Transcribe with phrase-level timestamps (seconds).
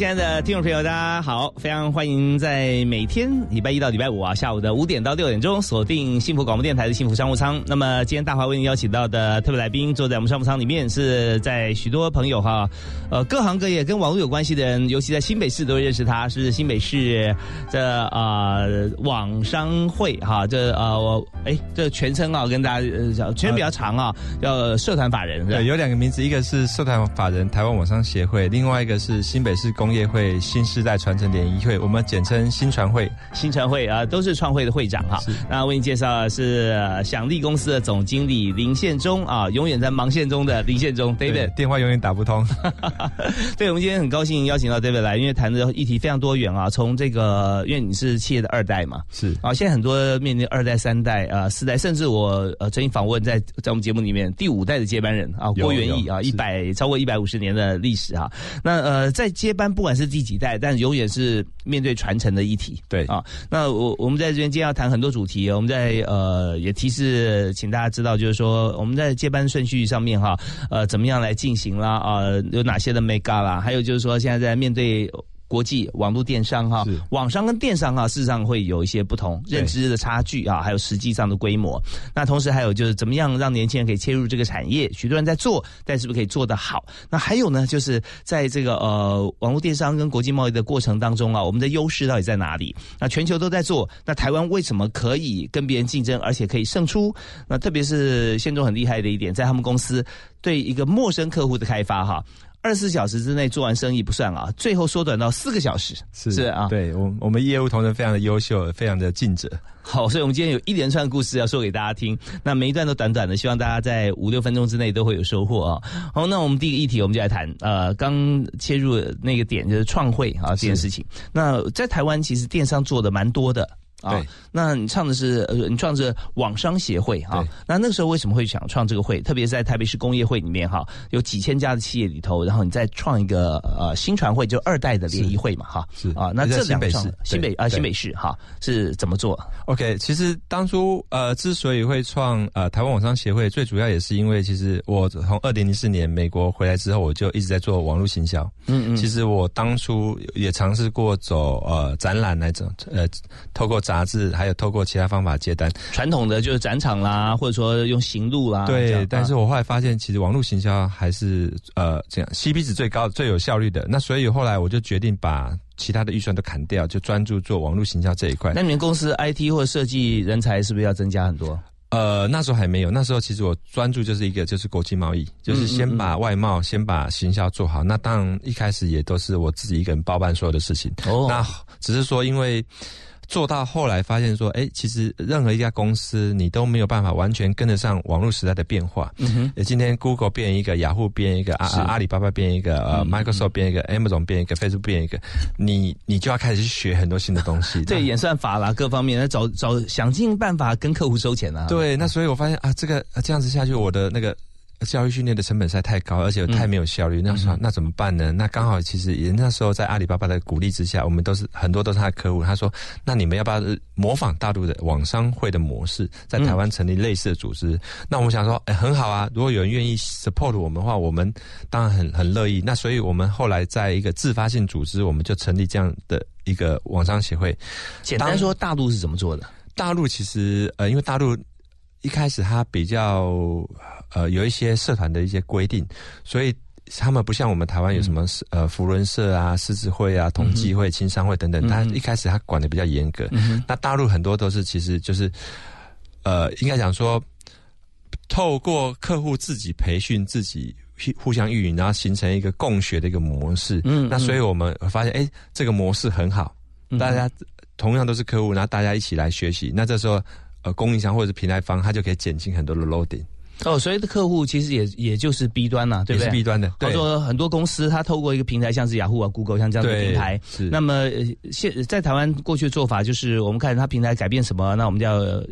[0.00, 1.52] 亲爱的听众朋友，大家好！
[1.58, 7.62] 非常欢迎在每天礼拜一到礼拜五啊，下午的五点到六点钟锁定幸福广播电台的幸福商务舱。
[7.66, 12.66] 那么今天大华为您邀请到的特别来宾，坐在我们商务舱里面，是在许多朋友哈，
[13.10, 17.36] 呃，各行各业跟网络有关系的人，尤其在新北市都认识他，是新北市
[17.70, 18.60] 的啊
[19.00, 25.46] 网商会哈，这啊我哎这全称啊跟大家呃，全称比较长啊，叫社团法人。
[25.46, 29.89] 对，有两个名字，一个是社团法人台湾网商协会，另外一个是新北市公。
[29.90, 33.10] 工业会新时代传承联谊会，我们简称新传会。
[33.32, 35.18] 新传会啊，都是创会的会长哈。
[35.48, 36.72] 那为你介绍的是
[37.04, 42.46] 享利公司的总经理林宪忠啊，永远在忙线中的林宪忠，David，电话永远打不通。
[43.58, 46.70] 对，我们今天很高兴邀请到 David 来，因为谈的议题非常多元啊。
[46.70, 58.30] 从这个，因为你是企业的二代嘛，是啊，现在很多面临二代、三代啊、四代，甚至我呃曾经访问在在我们节目里面第五代的接班人啊，郭元义啊，一百超过一百五十年的历史哈。
[58.62, 59.74] 那呃，在接班。
[59.80, 62.78] 不管是第几代，但永远是面对传承的议题。
[62.86, 70.38] 对啊，那我我们在这边今天要谈很多主题，我们在呃也提示，请大家知道，就是说我们在接班顺序上面哈，
[70.70, 72.20] 呃怎么样来进行啦啊，
[72.52, 75.10] 有哪些的 make up 啦，还有就是说现在在面对。
[75.50, 81.82] 国际网络电商哈，网商跟电商哈，事实上会有一些不同认知的差距啊，还有实际上的规模。
[82.14, 84.88] 那同时还有就是怎么样让年轻人可以切入这个产业？
[84.92, 86.86] 许多人在做，但是不是可以做得好？
[87.10, 92.72] 那还有呢，就是在这个呃网络电商跟国际贸易的过程当中啊，我们的优势到底在哪里？
[93.00, 97.12] 那全球都在做，那台湾为什么可以跟别人竞争，而且可以胜出？
[97.48, 100.04] 那特别是现中很厉害的一点，在他们公司
[100.40, 102.22] 对一个陌生客户的开发哈。
[102.62, 109.48] 二十四小时之内做完生意不算啊，最后缩短到四个小时，是啊，对我我们业务同仁非常的优秀，非常的尽责。
[109.82, 115.82] 好，所以我们今天有一连串故事要说给大家听，那每一段都短短的，希望大家在五六分钟之内都会有收获啊。
[116.12, 121.04] 好，那我们第一个议题，我们就来谈，呃，刚切入那个点就是创汇啊这件事情。
[121.32, 123.68] 那在台湾其实电商做的蛮多的。
[124.02, 127.44] 啊，那你创的是呃，你创的是网商协会啊。
[127.66, 129.20] 那那个时候为什么会想创这个会？
[129.20, 135.86] 特别是在台北市工业会里面哈，有几千家的企业里头，然后你再创一个呃新传会，就二代的联谊会嘛哈。
[135.94, 136.88] 是啊，那这两个
[137.24, 148.50] 新北啊新北市哈是怎么做？OK，其实当初呃之所以会创呃台湾网商协会，最主要也是因为其实我从二零零四年美国回来之后，我就一直在做网络行销。
[148.66, 148.96] 嗯嗯。
[148.96, 153.06] 其实我当初也尝试过走呃展览那种呃
[153.52, 153.78] 透过。
[153.90, 158.64] 杂志还有透过其他方法接单，传统的就是展场啦，或者说用行路啦。
[158.66, 163.84] 对，但是我后来发现，其实网络行销还是呃这样，CP 值最高、最有效率的。
[163.88, 168.52] 那所以后来我就决定把其他的预算都砍掉，就专注做网络行销这一块。
[168.54, 171.58] 那你们公司 IT 或设计人才是不是要增加很多？
[171.88, 172.92] 呃，那时候还没有。
[172.92, 177.82] 那时候其实我专注就是一个就是国际贸易，就是先把外贸、先把行销做好。
[177.82, 180.92] 那当然一开始也都是我自己一个人包办所有的事情。
[181.08, 181.44] 哦，那
[181.80, 182.64] 只是说因为。
[183.30, 189.10] 做到后来发现说，哎，其实任何一家公司你都没有办法完全跟得上网络时代的变化。
[189.18, 195.18] 嗯哼，今天 Google 变一个，雅虎变一个，阿阿里巴巴变一个，呃，Microsoft 变一个，Amazon 变一个，Facebook 变一个，
[195.56, 197.82] 你你就要开始去学很多新的东西。
[197.86, 201.66] 对，演算法啦，各方面，那找找想尽办法跟客户收钱啊。
[201.68, 204.36] 对，那所以我发现啊，这个这样子下去，我的那个。
[204.86, 207.20] 教育训练的成本实在太高，而且太没有效率。
[207.20, 208.32] 那说那怎么办呢？
[208.32, 212.42] 那刚好其实也那时候在阿里巴巴的鼓励之下，我们都是很多都是他的客户。
[212.42, 212.72] 他说
[213.04, 213.62] ：“那你们要不要
[213.94, 219.28] 模仿大陆的网商会的模式，在台湾成立类似的组织？”那我们想说，哎，很好啊！
[219.34, 221.32] 如果有人愿意 support 我们的话，我们
[221.68, 222.62] 当然很很乐意。
[222.64, 227.56] 那所以我们后来在一个自发性组织，我们就成立这样的一个网商协会。
[228.02, 229.46] 简单说，大陆是怎么做的？
[229.74, 231.36] 大陆其实呃，因为大陆。
[232.02, 233.28] 一开始他比较
[234.14, 235.86] 呃有一些社团的一些规定，
[236.24, 236.54] 所以
[236.98, 243.28] 他们不像我们台湾有什么呃福伦社啊、狮子会啊、同济会、青商会等等，他一开始他管的比较严格。
[243.68, 245.30] 那大陆很多都是其实就是
[246.22, 247.22] 呃应该讲说，
[248.28, 250.74] 透过客户自己培训自己
[251.16, 253.80] 互相运营，然后形成一个共学的一个模式。
[253.84, 256.56] 嗯，那所以我们发现哎这个模式很好，
[256.98, 257.30] 大家
[257.76, 259.70] 同样都是客户，然后大家一起来学习。
[259.74, 260.18] 那这时候。
[260.62, 263.24] 呃，供应商或者是平台方，它就可以减轻很多的 loading。
[263.66, 266.72] 哦，所以的客户其实也也就是 B 端呐，对不对也是 B 端的。
[266.78, 275.46] 对，他说很多公司它透过一个平台，像是雅虎啊、Google 像这样的平台，是那么呃现在台湾过去的做法就是，我们看它平台改变什么，那我们就要呃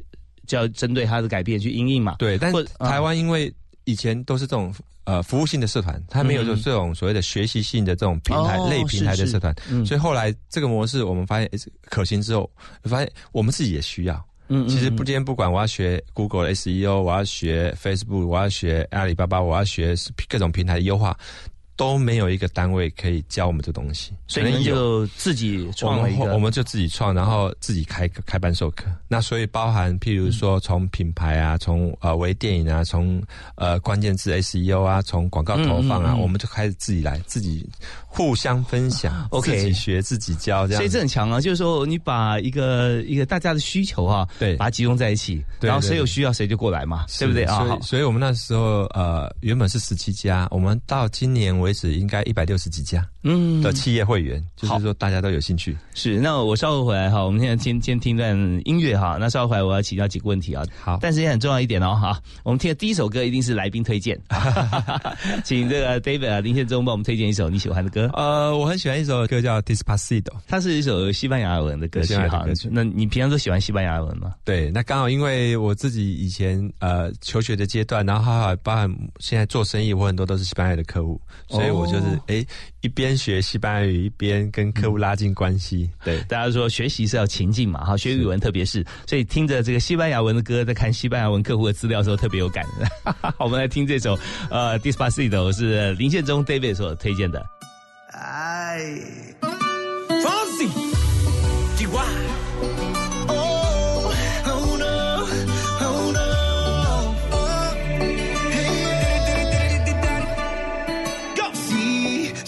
[0.46, 2.16] 就要针对它的改变去应应嘛。
[2.18, 3.52] 对，但台湾因为
[3.84, 11.50] 以前都是这种呃服务性的社团，它没有嗯这种所谓的学习性的这种平台、哦类平台的社团，嗯所以后来这个模式我们发现
[11.90, 12.50] 可行之后，
[12.84, 14.24] 发现我们自己也需要。
[14.48, 19.94] 嗯其实不，今天不管我要学 Google SEO，我要学 Facebook，我要学阿里巴巴，我要学
[20.28, 21.16] 各种平台的优化，
[21.78, 24.12] 都没有一个单位可以教我们这东西。
[24.26, 28.84] 所以就自己创了一个，们我们就自己创，然后自己开开班授课。
[29.06, 33.22] 那所以包含譬如说从品牌啊，从呃微电影啊，从
[33.54, 37.66] 呃关键字 SEO 啊，从广告投放啊，嗯嗯嗯我们就开始自己来，自己
[38.06, 40.80] 互相分享 OK 自己学自己教这样。
[40.80, 47.54] 所以这很强啊，就是说你把一个一个大家的需求啊，对把它集中在一起，然后谁有需要谁就过来嘛，对不对啊？
[47.54, 53.06] 好所以，所以我们那时候呃，原本是十七家，我们到今年为为止应该一百六十几家。
[53.22, 55.76] 嗯的企业会员，就是说大家都有兴趣。
[55.94, 60.64] 是，那我稍后回来哈，我们现在先先听段音乐哈，那稍后回来我要请教几个问题啊。
[60.80, 64.18] 好，但是也很重要一点哦哈，我们听的第一首歌一定是来宾推荐，
[65.44, 68.08] 请这个 David 啊林宪忠帮我们推荐一首你喜欢的歌。
[68.14, 70.22] 呃，我很喜欢一首歌叫《Despacito》。
[70.46, 74.34] 它是一首西班牙文的歌曲哈那你平常都喜欢西班牙文吗？
[74.44, 78.88] 对，那刚好因为我自己以前呃求学的阶段，然后还有包含
[79.18, 82.46] 现在做生意，我很多都是西班牙的客户，所以我就是哦哎、
[82.80, 85.90] 一边学西班牙语，一边跟客户拉近关系。
[86.04, 92.64] 对，大家说学习是要情境嘛，哈，学语文特别是，所以听着这个西班牙文的歌，在看西班牙文客户的资料的时候特别有感。
[93.38, 94.16] 我们来听这首
[94.48, 97.44] 呃《Despacito》是林宪忠 David 所推荐的。
[100.22, 100.68] Fonsi.
[101.76, 102.37] Chihuahua.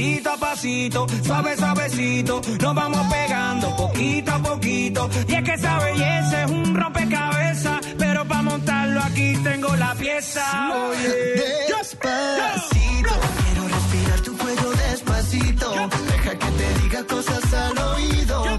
[0.00, 2.40] Pasito a pasito, suave, suavecito.
[2.58, 5.10] Nos vamos pegando poquito a poquito.
[5.28, 7.80] Y es que esa belleza es un rompecabezas.
[7.98, 10.42] Pero para montarlo aquí tengo la pieza.
[10.88, 11.66] Oye.
[11.68, 13.10] Despacito,
[13.44, 15.70] quiero respirar tu cuello despacito.
[16.10, 18.58] Deja que te diga cosas al oído,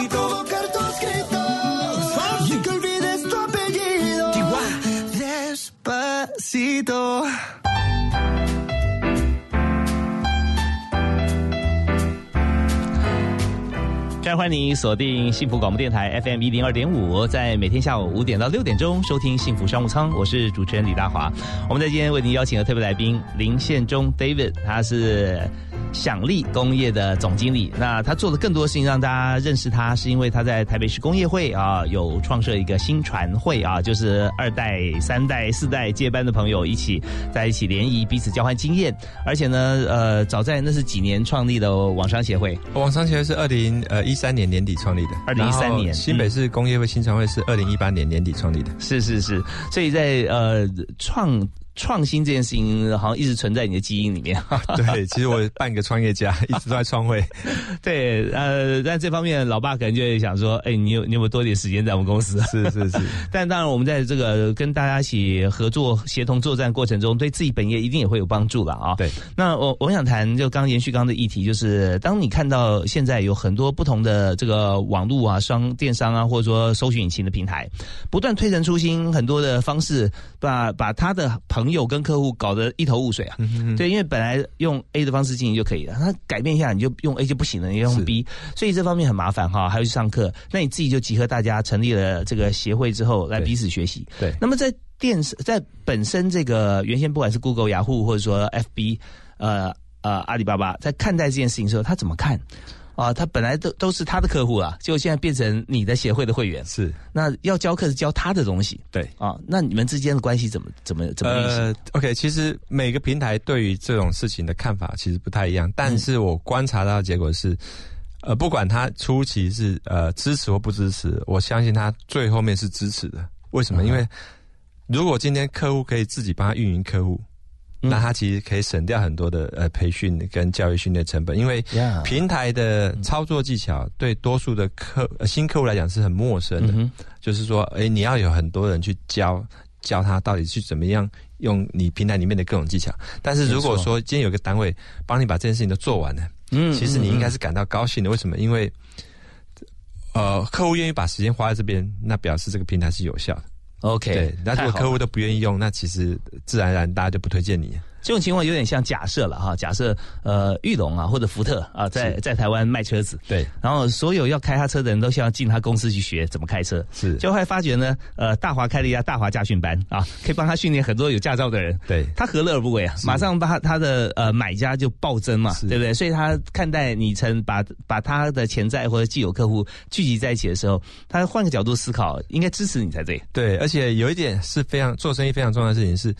[14.35, 21.29] 欢迎你锁定幸福广播电台 FM 一零二点五，在每天下午五点到六点钟收听幸福商务舱，我是主持人李大华。
[21.67, 25.41] 我们在今天为您邀请的特别来宾林宪忠 David，他是
[25.91, 27.71] 享利工业的总经理。
[27.77, 37.01] 那他做的更多的事情让大家认识他，是因为他在台北市工业会啊有创设一个新传会啊，就是二代、三代、四代接班的朋友一起
[37.33, 38.95] 在一起联谊，彼此交换经验。
[39.25, 48.71] 而且呢，呃，早在那是几年创立的网商协会，网商协会是二零呃一三年年底创立的，二零一三年新北市工业会新传会是二零一八年年底创立的。
[48.79, 50.67] 是是是，所以在呃
[50.97, 51.39] 创
[51.75, 54.41] 创新这件事情，好像一直存在你的基因里面。
[54.75, 57.23] 对，其实我半个创业家， 一直都在创会。
[57.81, 62.39] 对，呃，但这方面老爸可能就会想说，哎，你有你有没有多点时间在我们公司？
[62.51, 62.99] 是是是，
[63.31, 68.95] 但当然，我们在这个跟大家一起合作、协同作战过程中，对自己本业一定也会有帮助了啊。
[68.95, 69.09] 对。
[69.35, 77.67] 那我我想谈，就刚延续刚刚的议题，就是当你看到现在有很多不同的这个网络啊、商电商啊，或者说搜寻引擎的平台，
[78.09, 83.37] 不断推陈出新，很多的方式把把他的朋友跟客户搞得一头雾水啊。
[83.77, 88.25] 对，因为本来用 A 的方式进行就可以了，他改变一下你就用 A 就不行了，你要用 B，
[88.55, 89.69] 所以这方面很麻烦哈。
[89.69, 94.05] 还要去上课，那你自己就集合大家成立了这个协会之后，来彼此学习。
[94.19, 98.99] 对那么在电视在本身这个原先不管是 Google、雅虎或者说 FB，
[99.37, 102.39] 呃呃阿里巴巴，在看待这件事情的时候，他怎么看？
[103.01, 109.09] 啊，他本来都都是他的客户啊，结果现在变成你的协会的会员，是那要教课是教他的东西对。
[109.17, 111.57] 啊，那你们之间的关系怎么怎么怎么运行？
[111.57, 117.57] 呃，OK，其实每个平台对于这种事情的看法其实不太一样，但是我观察到的结果是，
[118.21, 123.27] 呃，不管他初期是呃支持或不支持，我相信他最后面是支持的。
[123.51, 123.83] 为什么？
[123.83, 124.07] 因为
[124.87, 127.19] 如果今天客户可以自己帮他运营客户，
[127.81, 131.63] 那他其实可以省掉很多的呃培训跟教育训练成本，因为
[132.03, 136.73] 平台的操作技巧对多数的客、呃新客户来讲是很陌生的。
[136.73, 139.45] 嗯就是说，哎，你要有很多人去教
[139.81, 141.07] 教他到底去怎么样
[141.37, 142.91] 用你平台里面的各种技巧。
[143.21, 148.09] 但是如果说今天有个单位帮你把这件事情都做完了，嗯其实你应该是感到高兴的。
[148.09, 148.37] 为什么？
[148.37, 148.71] 因为
[150.13, 153.43] 呃，客户愿意把时间花在这边，那表示这个平台是有效的。
[153.81, 157.79] OK，对，那如果客户都不愿意用，那其实自然而然大家就不推荐你。
[158.01, 167.15] 这种情况有点像假设了哈，假设呃玉龙啊或者福特啊在在台湾卖车子，对，然后所有要开他车的人都想要进他公司去学怎么开车，是。
[167.17, 171.79] 就会发觉呢，呃，大华开了一家大华驾训班啊， 可以帮他训练很多有驾照的人。
[171.87, 172.05] 对。
[172.15, 172.95] 他何乐而不为啊？
[173.03, 175.93] 马上把他他的呃买家就暴增嘛，对不对？
[175.93, 183.21] 所以他看待你曾把把他的潜在或者既有客户聚集在一起的时候，他换个角度思考，应该支持你才对。
[183.31, 186.13] 对，而且有一点是非常做生意非常重要的事情是，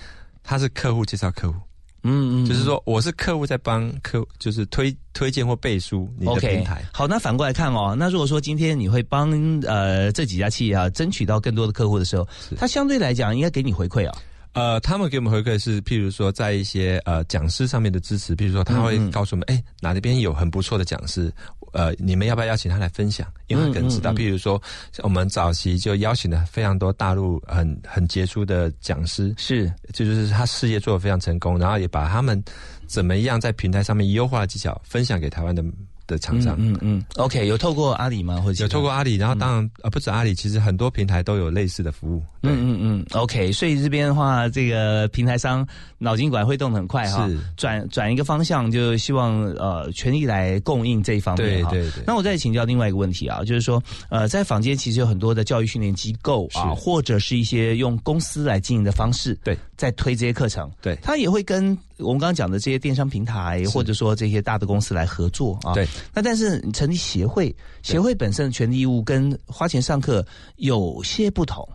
[0.43, 1.57] 他是客户介绍客户，
[2.03, 6.83] 嗯嗯，就是说我是客户在帮客，就是推推荐或背书你的平台。
[6.91, 9.31] 好，那反过来看哦，那如果说今天你会帮
[9.67, 12.27] 呃这几家企业啊争取到更多的客户的时候，
[12.57, 14.15] 他相对来讲应该给你回馈啊。
[14.53, 21.31] 呃，他们给我们回馈是，譬如说在一些呃讲师上面的支持，譬如说他会告诉我们，哎、哪里边有很不错的讲师，
[21.71, 23.27] 呃，你们要不要邀请他来分享？
[23.47, 24.61] 因为他可能知道，嗯嗯嗯譬如说
[25.03, 32.41] 我们早期就邀请了非常多大陆很很杰出的讲师，是，这就是他事业做得非常成功，然后也把他们
[32.87, 35.63] 怎么样在平台上面优化的技巧分享给台湾的
[36.11, 36.55] 的厂商。
[36.59, 38.41] 嗯嗯，OK，有透过阿里吗？
[38.41, 42.21] 或者有透过阿里，然后当然、呃不止阿里，其实很多平台都有类似的服务。
[42.43, 45.65] 嗯嗯嗯，OK，所以这边的话，这个平台商
[45.97, 47.27] 脑筋管会动的很快哈。
[47.27, 51.69] 是，转转一个方向，就希望呃全力来供应这一方面哈。
[51.71, 52.03] 对对对。
[52.05, 60.97] 那我再请教另外一个问题啊，就是说呃，在坊间其实有很多的教育训练机构啊，或者是一些用公司来经营的方式，对，在推这些课程，对。
[61.01, 65.73] 他也会跟我们刚刚讲的这些电商平台或者说这些大的公司来合作啊。
[65.73, 70.25] 对，那但是你成立协会，协会本身的权利义务跟花钱上课
[70.57, 71.67] 有些不同。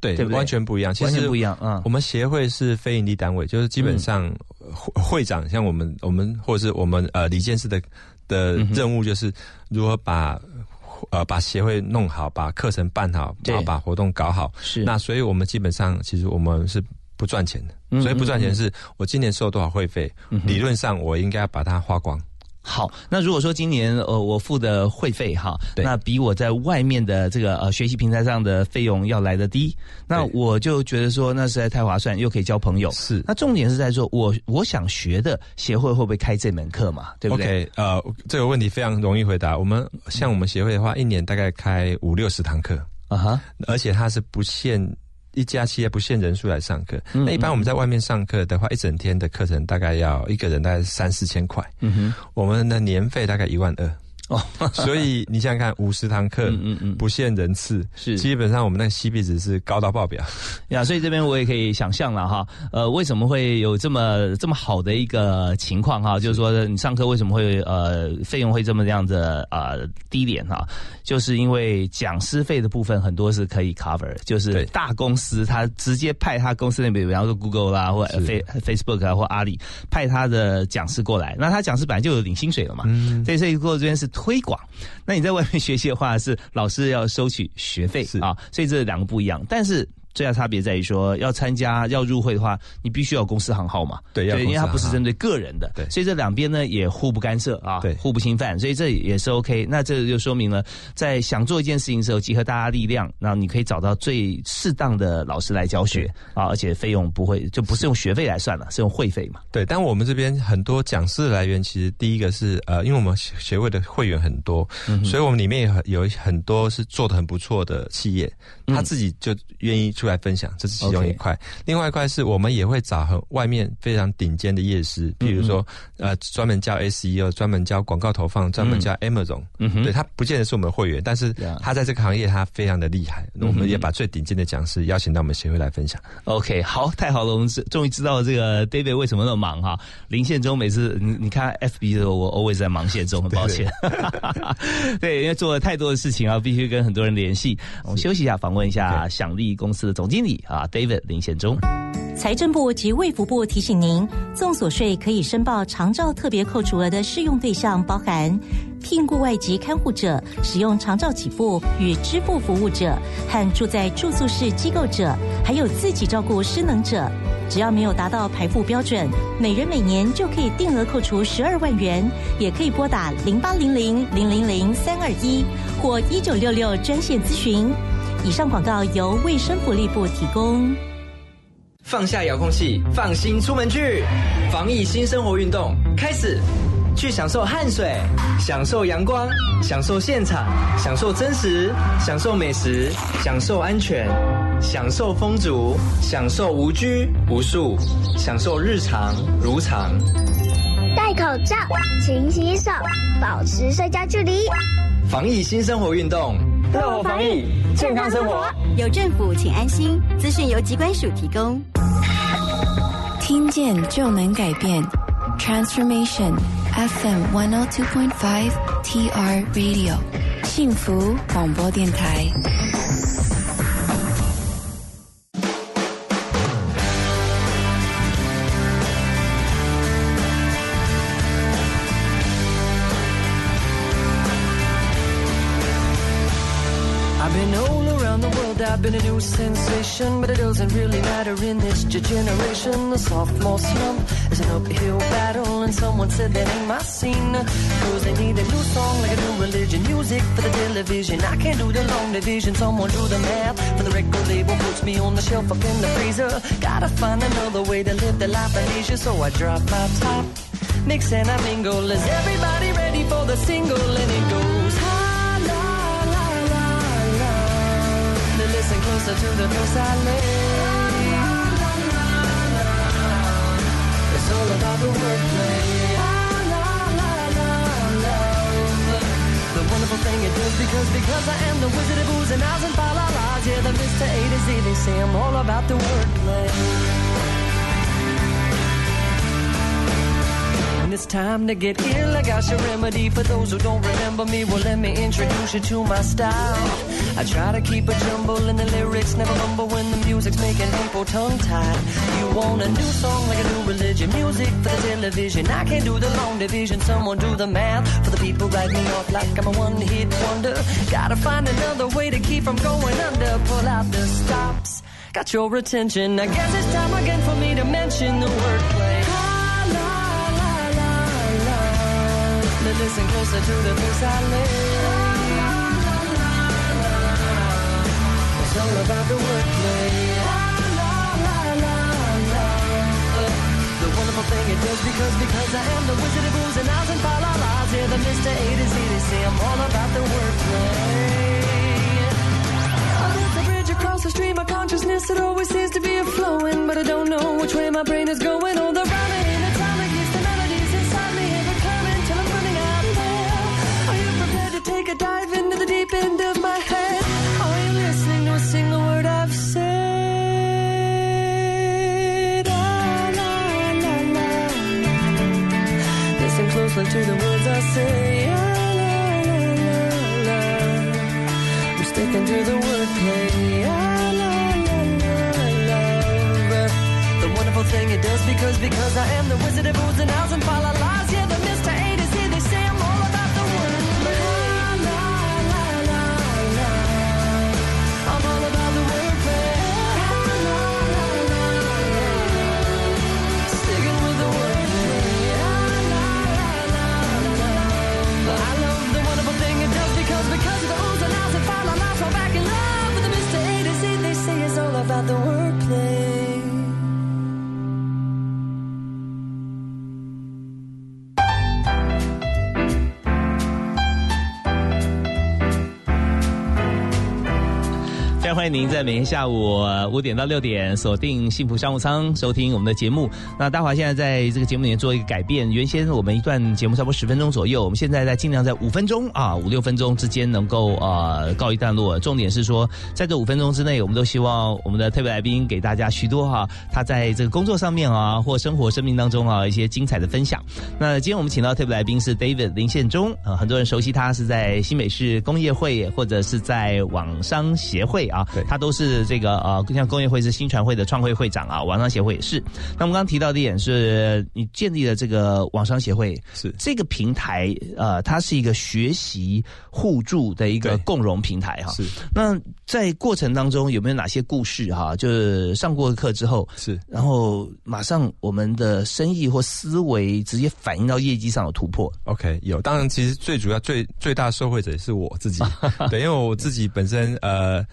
[0.00, 0.92] 对，对不对完全不一样。
[0.92, 4.30] 其实不一样嗯我们协会是非营利单位，就是基本上
[4.74, 7.80] 会会长像我们我们或者是我们呃李监事的
[8.28, 9.32] 的任务就是
[9.70, 10.38] 如何把
[11.10, 14.52] 呃把协会弄好，把课程办好，然后把活动搞好。
[14.60, 16.82] 是那所以我们基本上其实我们是
[17.16, 20.12] 不赚钱的，嗯所以不赚钱是我今年收多少会费，
[20.44, 22.20] 理论上我应该要把它花光。
[22.66, 29.76] 好，那如果说今年呃我付的会费哈，那比我在外面的这个呃学习平台上的费用要来的低，
[30.08, 32.90] 那我就觉得说那实在太划算，又可以交朋友。
[32.92, 37.12] 是那重点是在说我我想学的协会会不会开这门课嘛？
[37.20, 39.58] 对不对 OK，呃，这个问题非常容易回答。
[39.58, 44.80] 我们像我们协会的话，一年大概开五六十堂课，啊哈，而且它是不限
[45.34, 47.00] 一家企业不限人数来上课。
[47.12, 53.90] 嗯那一般我们在外面上课的话，一整天的课程大概要一个人大概三四千块，嗯哼，我们的年费大概一万二。
[54.34, 56.96] 哦， 所以你想想看，五十堂课，嗯嗯嗯。
[56.96, 58.18] 不限人次，是。
[58.18, 60.24] 基本上我们那个 CP 值是高到爆表。
[60.68, 66.18] 呀，所以这边我也可以想象了哈，呃，为什么会有这么这么好的一个情况哈？
[66.18, 70.66] 就是说你上课为什么会呃费用会这么样的呃低廉哈？
[71.02, 79.58] 就是因为讲师费的部分很多是可以 cover，就是大公司他直接派他公司那边，比方说 Google 啦或 Face Facebook 啊或阿里
[79.90, 84.58] 派他的讲师过来，那他讲师本来就有领薪水了嘛，嗯，所以这一过这边是推广。
[85.04, 89.44] 那你在外面学习的话，是老师要收取学费是啊，所以这两个不一样。
[89.46, 93.98] 但是最大差别在于说，要参加要入会的话，你必须要有公司行号嘛。
[94.12, 99.66] 对要因为它不是针对个人的，对所以这两边呢也互不干涉啊，对互不侵犯，所以这也是 OK。
[99.68, 109.40] 那这就说明了，在想做一件事情的时候，集合大家力量，然后你可以找到最适当的老师来教学啊，而且费用不会就不是用学费来算了，是用会费嘛。
[109.50, 118.32] 对，但我们这边很多讲师的来源，其实第一个是呃，因为我们学会的会员很多，嗯所以我们里面有很有很多是做的很不错的企业，
[118.66, 121.38] 他自己就愿意出来分享，这是其中一块。
[121.64, 125.66] 另外一块是我们也会找很外面非常顶尖的业师，譬如说
[125.98, 129.42] 呃，专门教 SEO，专门教广告投放，专门教 Amazon。
[129.82, 136.00] 对他不见得是我们会员，但是他在这个行业他非常的厉害，我们也把最顶尖的讲师邀请到我们协会来分享。
[136.24, 139.78] OK，好，太好了，我们是终于知道这个 David 为什么那么忙哈。
[140.08, 143.70] 林宪忠每次你你看 FB 的时候，我 always 在忙宪忠，很抱歉。
[145.00, 147.58] 对，因为做了太多的事情啊，必须跟很多人联系。
[147.84, 151.56] 我们休息一下，访问一下享利公司的总经理啊，David 林宪忠。
[152.16, 158.38] 财政部及卫福部提醒您，综所税可以申报长照特别扣除额的适用对象包含
[158.80, 162.96] 聘雇外籍看护者、使用长照起步与支付服务者
[163.28, 165.12] 和住在住宿式机构者，
[165.44, 167.10] 还有自己照顾失能者。
[167.50, 169.08] 只要没有达到排付标准，
[169.40, 175.44] 每人每年就可以定额扣除十二万元，也可以拨打零八零零零零零三二一
[175.82, 177.70] 或一九六六专线咨询。
[178.24, 180.74] 以上广告由卫生福利部提供。
[181.82, 184.02] 放下遥控器，放心出门去，
[184.50, 186.40] 防疫新生活运动开始。
[186.96, 188.00] 去享受汗水，
[188.38, 189.28] 享受阳光，
[189.62, 190.46] 享受现场，
[190.78, 192.90] 享受真实，享受美食，
[193.22, 194.08] 享受安全，
[194.58, 197.76] 享受风足，享受无拘无束，
[198.16, 199.92] 享受日常如常。
[200.96, 201.56] 戴口罩，
[202.06, 202.70] 勤洗手，
[203.20, 204.46] 保持社交距离。
[205.10, 206.38] 防疫新生活运动，
[206.74, 207.44] 乐活防疫，
[207.76, 208.44] 健康生活。
[208.76, 210.00] 有政府，请安心。
[210.18, 211.62] 资讯由机关署提供。
[213.20, 214.82] 听见就能改变
[215.38, 216.32] ，Transformation
[216.74, 218.50] FM one hundred two point five
[218.82, 219.94] TR Radio，
[220.42, 222.26] 幸福广播电台。
[237.24, 241.32] I've been all around the world, I've been a new sensation, but it doesn't really matter
[241.42, 242.90] in this generation.
[242.90, 247.32] The sophomore slump is an uphill battle, and someone said that ain't my scene.
[247.32, 251.18] Cause they need a new song like a new religion, music for the television.
[251.22, 253.56] I can't do the long division, someone do the math.
[253.78, 256.28] For the record label puts me on the shelf up in the freezer.
[256.60, 260.26] Gotta find another way to live the life of leisure, so I drop my top.
[260.84, 261.90] Mix and I mingle.
[261.90, 263.96] Is everybody ready for the single?
[264.02, 264.43] And it goes
[269.04, 270.20] closer to the notes I lay.
[274.14, 275.60] It's all about the wordplay.
[279.54, 282.64] The wonderful thing it does because because I am the wizard of booze and ows
[282.64, 283.46] and fa la la's.
[283.46, 284.06] Yeah, the Mr.
[284.08, 284.60] A to Z.
[284.60, 287.03] They say I'm all about the wordplay.
[290.94, 292.16] It's time to get ill.
[292.16, 294.44] I got your remedy for those who don't remember me.
[294.44, 296.64] Well, let me introduce you to my style.
[297.18, 300.70] I try to keep a jumble in the lyrics, never mumble when the music's making
[300.80, 301.80] people tongue tied.
[302.18, 305.46] You want a new song like a new religion, music for the television.
[305.48, 308.86] I can't do the long division, someone do the math for the people write me
[308.96, 310.54] off like I'm a one hit wonder.
[310.90, 313.32] Gotta find another way to keep from going under.
[313.46, 316.20] Pull out the stops, got your attention.
[316.20, 318.93] I guess it's time again for me to mention the wordplay.
[322.84, 324.44] Listen closer to the verse I lay.
[328.42, 329.88] It's all about the wordplay.
[330.28, 330.42] La,
[330.78, 330.92] la,
[331.24, 331.76] la, la,
[332.32, 332.46] la.
[333.80, 336.90] The wonderful thing it does because because I am the wizard of oohs and ahs
[336.94, 337.70] and fa la la's.
[337.74, 338.30] Yeah, the Mr.
[338.44, 341.24] A to Z to say I'm all about the wordplay.
[343.00, 346.04] Oh, there's a bridge across the stream of consciousness that always seems to be a
[346.16, 348.58] flowing, but I don't know which way my brain is going.
[348.58, 348.84] And the
[366.94, 368.30] to the words I say.
[368.30, 368.38] La,
[368.80, 368.92] la,
[369.28, 369.78] la, la,
[370.28, 370.40] la.
[371.78, 373.26] I'm sticking to the wordplay.
[373.66, 373.80] La,
[374.20, 374.32] la,
[374.66, 374.78] la,
[375.70, 375.80] la,
[376.52, 376.72] love.
[377.22, 380.32] The wonderful thing it does because because I am the wizard of oohs and ahs
[380.36, 381.12] and fa la la's.
[381.12, 381.23] Yeah,
[418.44, 423.08] 欢迎您在每天下午五点到六点锁定幸福商务舱收听我们的节目。
[423.38, 431.98] 那大华现在在这个节目里面做一个改变，原先我们一段节目差不多十分钟左右，我们现在在尽量在五分钟啊五六分钟之间能够呃告一段落。
[431.98, 440.44] 重点是说，在这五分钟之内，我们都希望我们的特别来宾给大家许多哈、他在这个工作上面啊或生活生命当中啊一些精彩的分享。
[440.78, 452.42] 那今天我们请到特别来宾是 David 林宪忠啊、很多人熟悉他是在新北市工业会或者是在网商协会啊，他都是这个呃，像工业会是新传会的创会会长啊，网商协会也是。
[452.78, 461.72] 那我们刚刚提到的一点是，你建立了这个网商协会，是这个平台，呃，它是一个学习互助的一个共融平台哈。
[461.72, 461.84] 是。
[462.14, 464.96] 那在过程当中有没有哪些故事哈？
[464.96, 471.92] 就是上过课之后，是，然后马上我们的生意或思维直接反映到业绩上有突破。
[472.04, 475.42] OK，有，当然，其实最主要、最最大受惠者是我自己，
[475.90, 477.64] 对，因为我自己本身呃，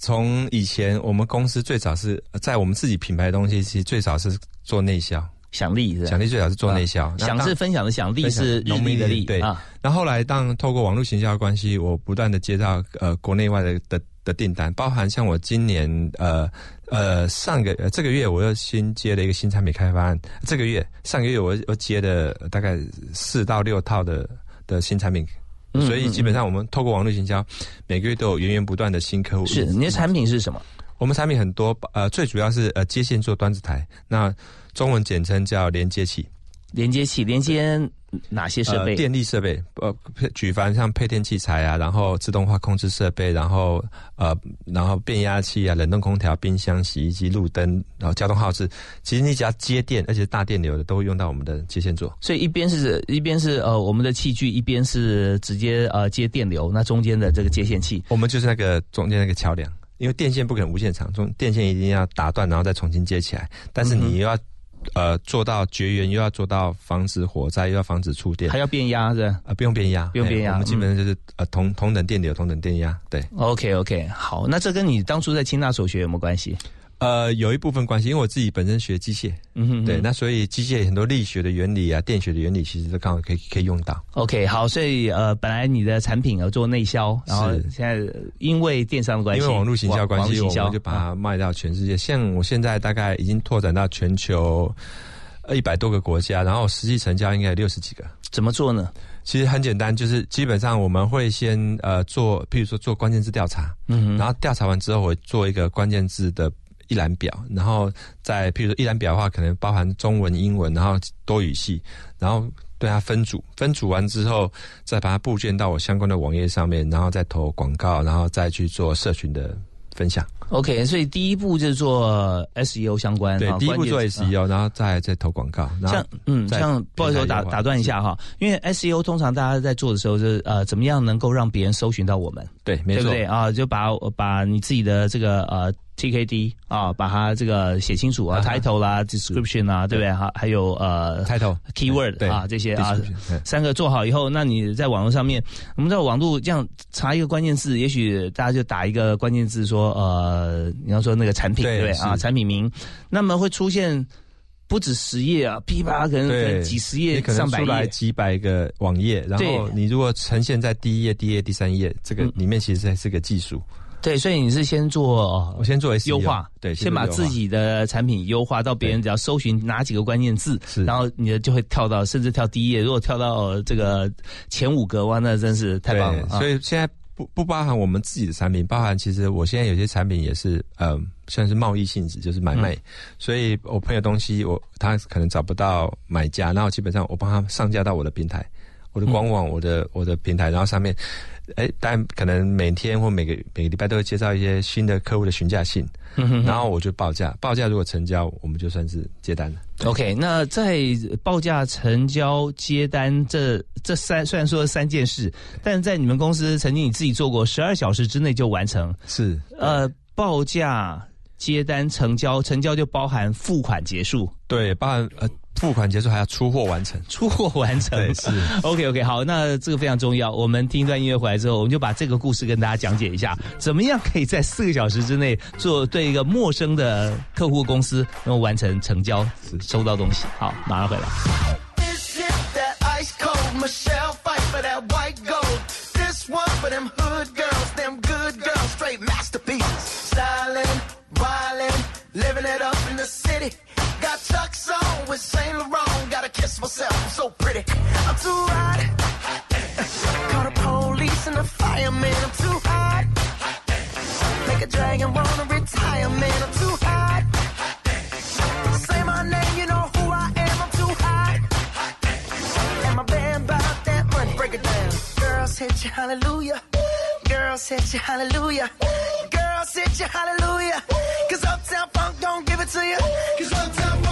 [0.00, 4.34] 从以前我们公司最早是在我们自己品牌的东西，其实最早是
[4.64, 9.62] 做内销，想力是吧想力最早是做内销，想是分享的想，力是日农民的力对啊。
[9.82, 16.50] 那后来当透过网络行销的关系，我不断的接到呃国内外的的的订单，包含像我今年呃
[16.86, 22.78] 呃上个呃这个月我又新接了一个新产品开发案，这个月上个月我又接了大概
[23.12, 24.26] 四到六套的
[24.66, 25.26] 的新产品。
[25.72, 27.44] 嗯所以基本上我们透过网络行销，
[27.86, 29.46] 每个月都有源源不断的新客户。
[29.46, 30.60] 是你的产品是什么？
[30.98, 34.34] 我们产品很多，呃，最主要是呃接线做端子台，那
[34.74, 36.26] 中文简称叫连接器。
[36.72, 37.80] 连接器连接
[38.28, 38.92] 哪些设备？
[38.92, 39.94] 呃、电力设备，呃，
[40.34, 43.84] 举凡像配电器材啊，然后自动化控制设备，然后
[44.16, 48.68] 呃，然后变压器啊、冷冻空调、冰箱、洗衣机、路灯，然后交通耗资，
[49.02, 52.16] 其实你只要接电，而且大电流的，都会用到我们的接线座。
[52.20, 64.36] 所以一边是一边是呃我们的器具，一边是直接呃接电流，那中间的这个接线器，我们就是那个中间那个桥梁，因为电线不可能无限长，中电线一定要打断，然后再重新接起来，但是你又要。
[64.94, 69.40] 呃，做到绝缘，又要做到防止火灾，又要防止触电，还要变压是吧？
[69.46, 73.22] 啊、不用变压，不用变压哎我们基本上就是、呃同同等电流，同等电压，对。
[73.36, 76.56] OK OK，好，那这跟你当初在清大所学有没有关系？
[77.00, 84.04] 呃，有一部分关系，因为我自己本身学机械，嗯哼哼对，那所以机械很多力学的原理啊、电学的原理，其实都刚好可以可以用到。
[84.12, 87.98] OK，好，所以呃，本来你的产品要做内销，然后现在
[88.38, 91.96] 因为电商的关系，因为网络行销关系，我们就把它卖到全世界。
[91.96, 94.70] 像我现在大概已经拓展到全球
[95.54, 98.04] 一百多个国家，然后实际成交应该有六十几个。
[98.30, 98.92] 怎么做呢？
[99.24, 106.50] 其实很简单，就是基本上我们会先呃做，譬如说做关键字调查，嗯哼然后调查完之后，我做一个关键字的
[106.90, 107.90] 一览表，然后
[108.22, 111.80] 再譬如说一览表的话，可能包含中文、英文，然后多语系，
[112.18, 112.46] 然后
[112.78, 114.52] 对它分组，分组完之后，
[114.84, 119.56] 再把它布建到我相关的网页上面，然后再投广告，然后再去做社群的
[119.94, 120.26] 分享。
[120.48, 133.24] OK，所以第一步就是做 SEO 相关，哈，对第一步做 SEO，然后再再投广告，像嗯，像不好意思，我打打断一下哈，因为 SEO 通常大家在做的时候是呃，怎么样能够让别人搜寻到我们，对，没错，对不对？
[133.26, 133.52] 啊？
[133.52, 139.98] 就把把你自己的这个呃 TKD 啊，把它这个写清楚啊，title 啦，description 啊，对。
[139.98, 140.10] 不对？
[140.14, 142.98] 哈，还有呃 title keyword 啊这些啊
[143.44, 145.42] 三个做好以后，那你在网络上面，
[145.76, 152.02] 我们在网络这样查一个关键字，也许大家就打一个关键字说呃，你要说那个产品对对不对？
[152.02, 152.16] 啊？
[152.16, 152.70] 产品名，
[153.10, 154.06] 那么会出现
[154.66, 157.86] 不止十页啊，噼啪可能可能对，几十页上百出来。
[157.88, 162.32] 几百个网页，然后你如果呈现在第一页、第一页、第三页，这个嗯。
[162.36, 163.60] 里面其实还是个技术。
[164.02, 172.80] 对，所以你是先做我先做优化，对，先把自己的产品优化到别人只要搜寻哪几个关键字，是然后你的就会跳到甚至跳第一页。
[172.80, 174.10] 如果跳到这个
[174.48, 176.28] 前五格，哇，那真是太棒了！
[176.30, 182.74] 所以现在不不包含我们自己的产品，包含其实我现在有些产品也是呃，算是贸易性质，就是买卖。
[182.74, 182.82] 嗯
[183.18, 188.44] 所以我朋友东西我他可能找不到买家，然后基本上我帮他上架到我的平台，
[188.92, 190.96] 我的官网，我的我的平台，然后上面，
[191.56, 195.86] 哎，但可能每天或每个每个礼拜都会介绍一些新的客户的询价信，
[196.16, 199.60] 嗯然后我就报价，报价如果成交，我们就算是接单了。
[199.84, 200.80] OK，那在
[201.22, 205.32] 报价、成交、接单这这三虽然说三件事，
[205.62, 208.94] 但是在你们公司曾经你自己做过，十二小时之内就完成。
[209.06, 211.02] 是，呃，报价、
[211.38, 214.30] 接单、成交，成交就包含付款结束。
[214.46, 215.28] 对，包含呃
[215.60, 216.98] 付款结束还要出货完成。
[217.06, 218.14] 出货完成。
[218.14, 218.30] 是
[218.64, 220.32] OK OK，好，那这个非常重要。
[220.32, 229.26] 我们听一段音乐回来之后，我们就把这个故事跟大家讲解一下，怎么样可以在四个小时之内做对一个陌生的客户公司能够完成成交，
[229.60, 230.24] 收到东西。
[230.38, 231.02] 好，马上回来。
[244.70, 246.10] On with Saint Laurent.
[246.10, 247.64] Gotta kiss myself, I'm so pretty.
[248.06, 248.80] I'm too hot.
[250.30, 252.14] Call the police and the fireman.
[252.26, 253.04] I'm too hot.
[254.48, 256.42] Make a dragon wanna retire, man.
[256.42, 257.22] I'm too hot.
[258.86, 260.56] Say my name, you know who I am.
[260.64, 261.38] I'm too hot.
[262.86, 264.32] And my band bought that money.
[264.36, 264.90] Break it down.
[265.20, 266.62] Girls hit you, hallelujah.
[267.28, 268.70] Girls hit you, hallelujah.
[269.30, 270.82] Girls hit you, hallelujah.
[271.28, 272.98] Cause Uptown Funk don't give it to you.
[273.38, 274.09] Cause Uptown Funk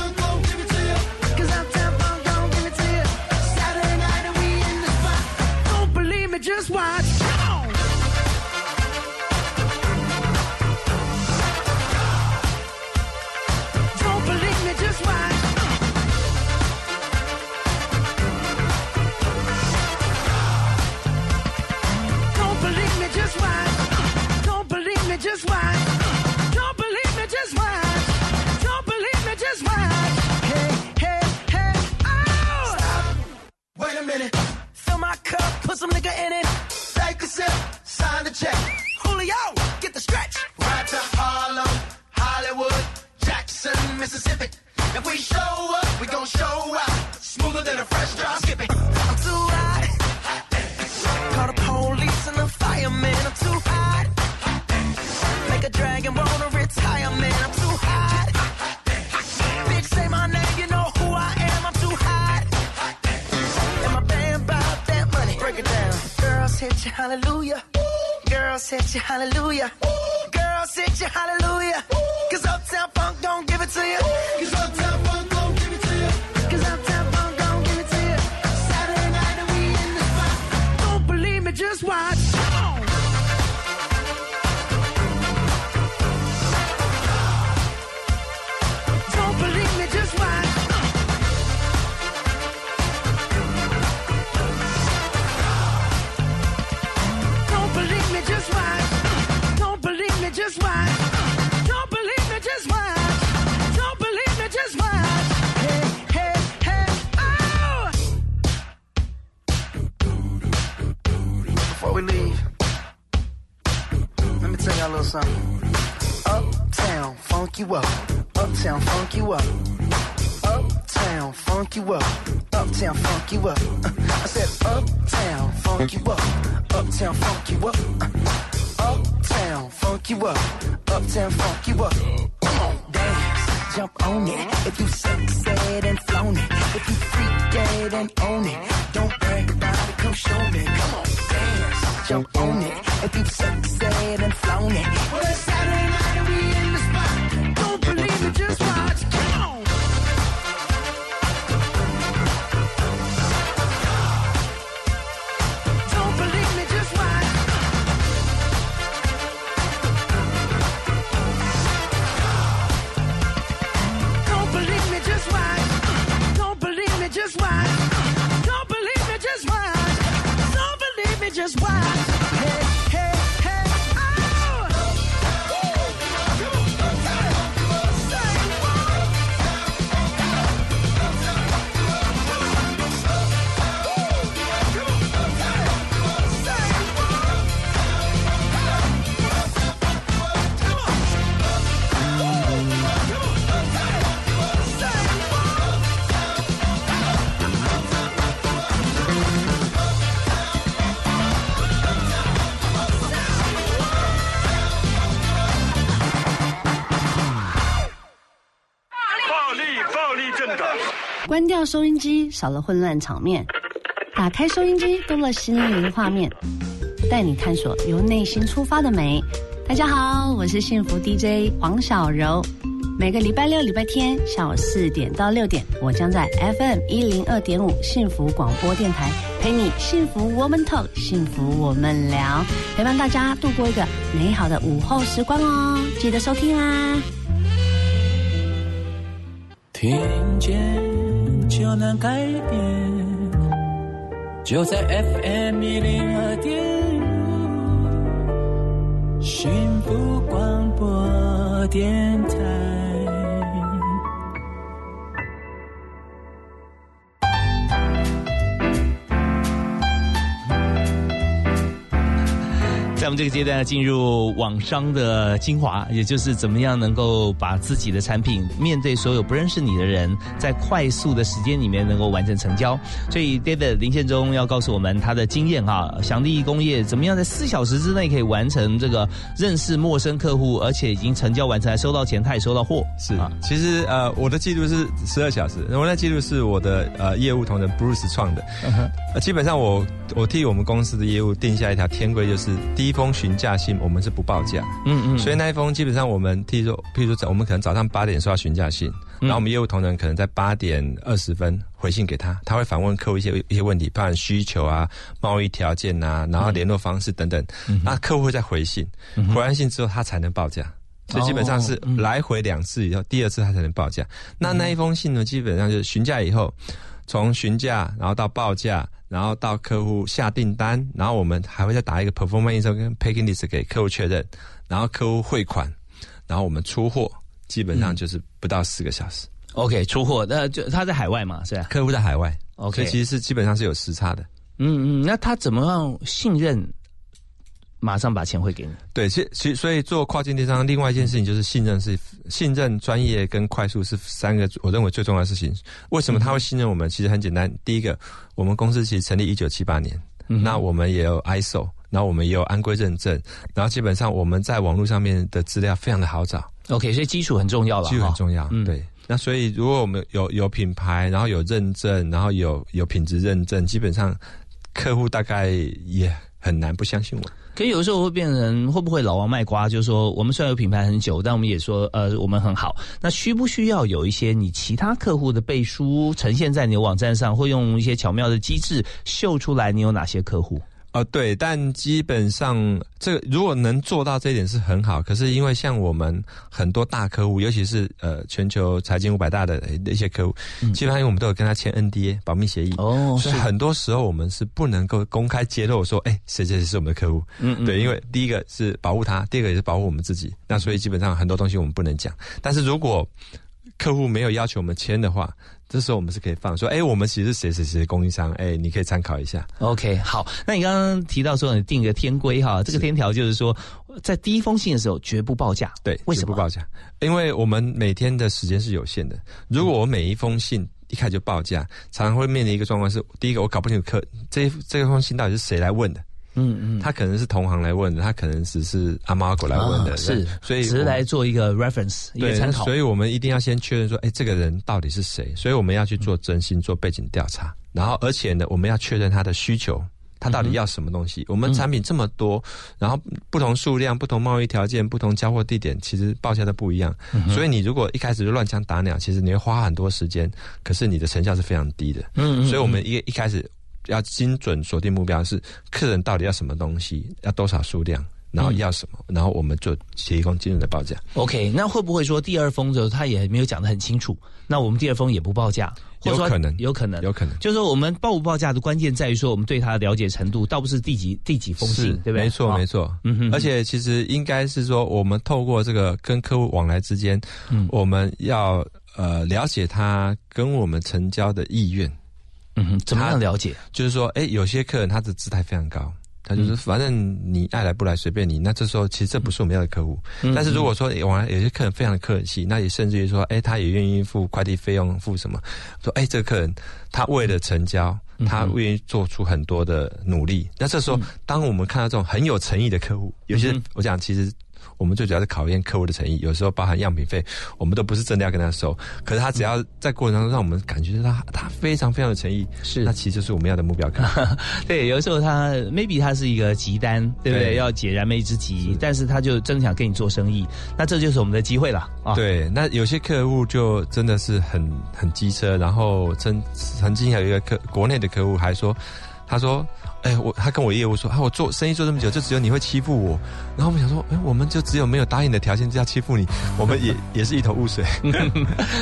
[35.28, 36.46] cup, put some nigga in it.
[36.94, 37.52] Take a sip,
[37.84, 38.56] sign the check.
[39.02, 39.34] Julio,
[39.80, 40.47] get the stretch.
[68.68, 69.72] set you hallelujah.
[69.82, 70.30] Ooh.
[70.30, 71.82] Girl, set you hallelujah.
[71.94, 71.97] Ooh.
[212.38, 213.42] 少了混乱场面；
[214.14, 216.30] 打开收音机，多了心灵画面，
[217.10, 219.20] 带你探索由内心出发的美。
[219.66, 222.40] 大家好，我是幸福 DJ 黄小柔。
[222.96, 232.44] 每个礼拜六、礼拜天下午四点到六点，我将在 FM 一零二点五幸福广播电台陪你幸福我们 talk，幸福我们聊，
[232.76, 233.84] 陪伴大家度过一个
[234.16, 235.80] 美好的午后时光哦。
[235.98, 237.02] 记得收听啦。
[239.72, 240.00] 听
[240.38, 240.56] 见
[241.58, 242.54] 就能改变，
[244.44, 246.64] 就在 FM 一零二点
[249.18, 249.50] 五，幸
[249.82, 252.67] 福广播电台。
[263.08, 272.78] 我们这个阶段要进入网商的精华，也就是怎么样能够把自己的产品面对所有不认识你的人，在快速的时间里面能够完成成交。
[273.10, 282.84] 所以 David 林宪忠要告诉我们他的经验哈，祥利工业怎么样在四小时之内可以完成这个认识陌生客户，而且已经成交完成，还收到钱，他也收到货。
[282.98, 288.44] 是啊，其实呃，我的记录是十二小时，我那记录是我的呃业务同仁 Bruce 创的。
[289.14, 289.82] 呃，基本上我
[290.14, 294.60] 我替我们公司的业务定下一条天规，就是第一封询价信我们是不报价。
[294.84, 307.40] 嗯嗯，所以那一封基本上我们譬如说，譬如说我们可能早上八点收到询价信，然后我们业务同仁可能在八点二十分回信给他，他会反问客户一些一些问题，包含需求啊、贸易条件啊，然后联络方式等等，
[307.84, 308.84] 那客户会再回信，
[309.32, 310.66] 回完信之后他才能报价。
[311.06, 314.04] 所以基本上是来回两次以后，第二次他才能报价。
[314.38, 316.52] 那那一封信呢，基本上就是询价以后，
[317.06, 324.24] 从询价，然后到报价，然后到客户下订单，然后我们还会再打一个 performance 跟 packing list 给客户确认，
[324.66, 325.72] 然后客户汇款，
[326.26, 327.10] 然后我们出货，
[327.46, 329.26] 基本上就是不到四个小时。
[329.54, 331.64] OK，出货，那就他在海外嘛，是吧？
[331.70, 334.22] 客户在海外 OK 所以其实是基本上是有时差的。
[334.58, 336.62] 嗯嗯，那他怎么样信任？
[337.80, 338.72] 马上把钱汇给你。
[338.92, 345.54] 对，其其所以做跨境电商，另外一件事情就是信任是信任、专业跟快速是三个我认为最重要的事情。
[345.90, 346.88] 为什么他会信任我们？
[346.88, 347.98] 其实很简单，第一个，
[348.34, 353.20] 我们公司其实成立一九七八年，嗯那我们也有 ISO，然后我们也有安规认证，
[353.54, 358.84] 然后基本上我们在网络上面的资料非常的好找，OK，所以基础很重要了，基础很重要，嗯对。
[359.10, 364.14] 那所以如果我们有有品牌，然后有认证，然后有有品质认证，基本上
[364.74, 365.48] 客户大概
[365.86, 367.24] 也很难不相信我。
[367.54, 369.68] 可有的时候会变成会不会老王卖瓜？
[369.68, 372.76] 就是说，我们虽然有品牌很久，但我们也说，呃，我们很好。
[373.00, 380.60] 那需不需要有一些你其他客户的背书呈现在你的网站上，会用一些巧妙的机制秀出来你有哪些客户？
[380.92, 382.56] 哦，对，但基本上
[382.98, 385.02] 这个如果能做到这一点是很好。
[385.02, 390.34] 可是因为像我们很多大客户，尤其是呃全球财经五百大的呃一些客户，
[390.72, 397.22] 基本上因为我们都有跟他签 NDA 保密协议，哦所以很多时候我们是不能够公开揭露说，哎，谁谁谁是我们的客户。
[397.38, 400.34] 嗯嗯对，因为第一个是保护他，第二个也是保护我们自己。
[400.46, 402.12] 那所以基本上很多东西我们不能讲。
[402.40, 403.06] 但是如果
[403.76, 405.30] 客户没有要求我们签的话，
[405.68, 409.46] 这时候我们是可以放说，哎，我们其实是谁谁谁的供应商，哎，你可以参考一下。
[409.58, 413.54] OK，好，那你刚刚提到说你定一个天规哈，这个天条就是说，
[414.02, 415.70] 在第一封信的时候绝不报价。
[415.82, 416.66] 对，为什么不报价？
[417.00, 419.18] 因为我们每天的时间是有限的。
[419.48, 426.02] 如果我每一封信一开始就报价，常常会面临一个状况是：第一个，我搞不清楚客这这封信到底是谁来问的。
[426.34, 432.64] 嗯嗯，他可能是同行来问的，他可能只是阿猫阿狗来问的，啊是，所以只是来做一个 reference 一个对参考。
[432.64, 435.32] 所以我们一定要先确认说，哎，这个人到底是谁？
[435.36, 439.82] 所以我们要去做征信、做背景调查，然后而且呢，我们要确认他的需求。
[440.20, 441.24] 他到底要什么东西？
[441.28, 442.42] 我们产品这么多，
[442.76, 443.00] 然后
[443.30, 446.92] 不同数量、不同贸易条件、不同交货地点，其实报价都不一样。
[447.32, 450.28] 所以你如果一开始就乱枪打鸟，其实你会花很多时间，
[450.64, 452.00] 可是你的成效是非常低的。
[452.16, 453.48] 嗯嗯所以我们一一开始
[453.88, 460.96] 要精准锁定目标，是客人到底要什么东西，要多少数量，然后要什么，然后我们就提供精准的报价。
[461.14, 464.16] OK，那会不会说第二封的时候他也没有讲得很清楚？
[464.46, 467.38] 那我们第二封也不报价，或者说有可能有可能，有可能。
[467.38, 472.24] 就是说我们报不报价的关键在于说我们对他的了解程度，倒不是第几第几封信，对不对？
[472.24, 472.98] 没错，啊没错。
[473.04, 477.20] 嗯哼而且其实应该是说，我们透过这个跟客户往来之间，
[477.50, 478.66] 嗯我们要
[478.96, 481.90] 呃了解他跟我们成交的意愿。
[482.58, 483.54] 嗯哼，怎么样了解？
[483.72, 485.92] 就是说，哎，有些客人他的姿态非常高。
[486.24, 488.38] 他就是，反正你爱来不来随便你。
[488.38, 489.98] 那这时候其实这不是我们要的客户。
[490.22, 495.40] 嗯但是如果说诶往有些客人非常的客气，那也甚至于说，哎，他也愿意付快递费用，付什么？
[495.82, 496.54] 说，哎，这个客人
[496.92, 500.46] 他为了成交，嗯他愿意做出很多的努力。
[500.58, 504.30] 那这时候，当我们看到这种很有诚意的客户，有些嗯我讲其实。
[504.78, 507.24] 我们最主要是考验客户的诚意，有时候包含样品费，
[507.58, 514.36] 我们都不是真的要跟他收，可是他只要在过程当中让我们感觉到他他非常非常有诚意，是那其实就是我们要的目标 客户。
[514.66, 517.48] 对，有的时候他 maybe 他是一个急单，对不对？
[517.48, 522.14] 对要解燃眉之急，但是他就真的想跟你做生意，那这就是我们的机会了啊！
[522.14, 528.76] 对，那有些客户就真的是很很机车，然后曾曾经有一个客国内的客户还说，
[529.26, 529.66] 他说。
[530.02, 533.18] 哎，我他跟我业务说啊，我做生意做这么久，就只有你会欺负我。
[533.56, 536.26] 然后我们想说，哎，我们就只有没有答应的条件就要欺负你，
[536.56, 537.84] 我们也 也是一头雾水。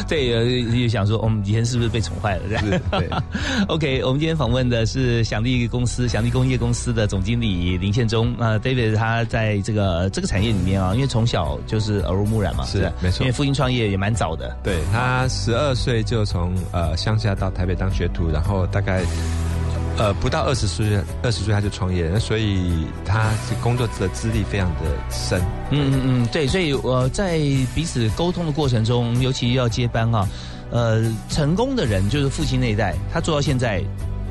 [0.06, 2.42] 对，呃也想说，我们以前是不是被宠坏了？
[2.48, 3.08] 这样是，对。
[3.68, 8.34] OK，我们今天访问的是祥利公司、祥利工业公司的总经理林宪忠。
[8.38, 19.02] 呃，David 他在这个这个产业里面啊，因为从小就是耳濡目染嘛，是吧没错因为父亲创业也蛮早的，对他十二岁就从呃乡下到台北当学徒，然后大概
[19.98, 20.86] 呃不到二十岁，
[21.22, 25.40] 二十岁他就创业，那所以他是工作的资历非常的深。
[25.70, 27.38] 嗯嗯嗯，对，所以我，在
[27.74, 30.28] 彼此沟通的过程中，尤其要接班啊，
[30.70, 33.82] 呃，成功的人就是父亲那一代，他做到现在。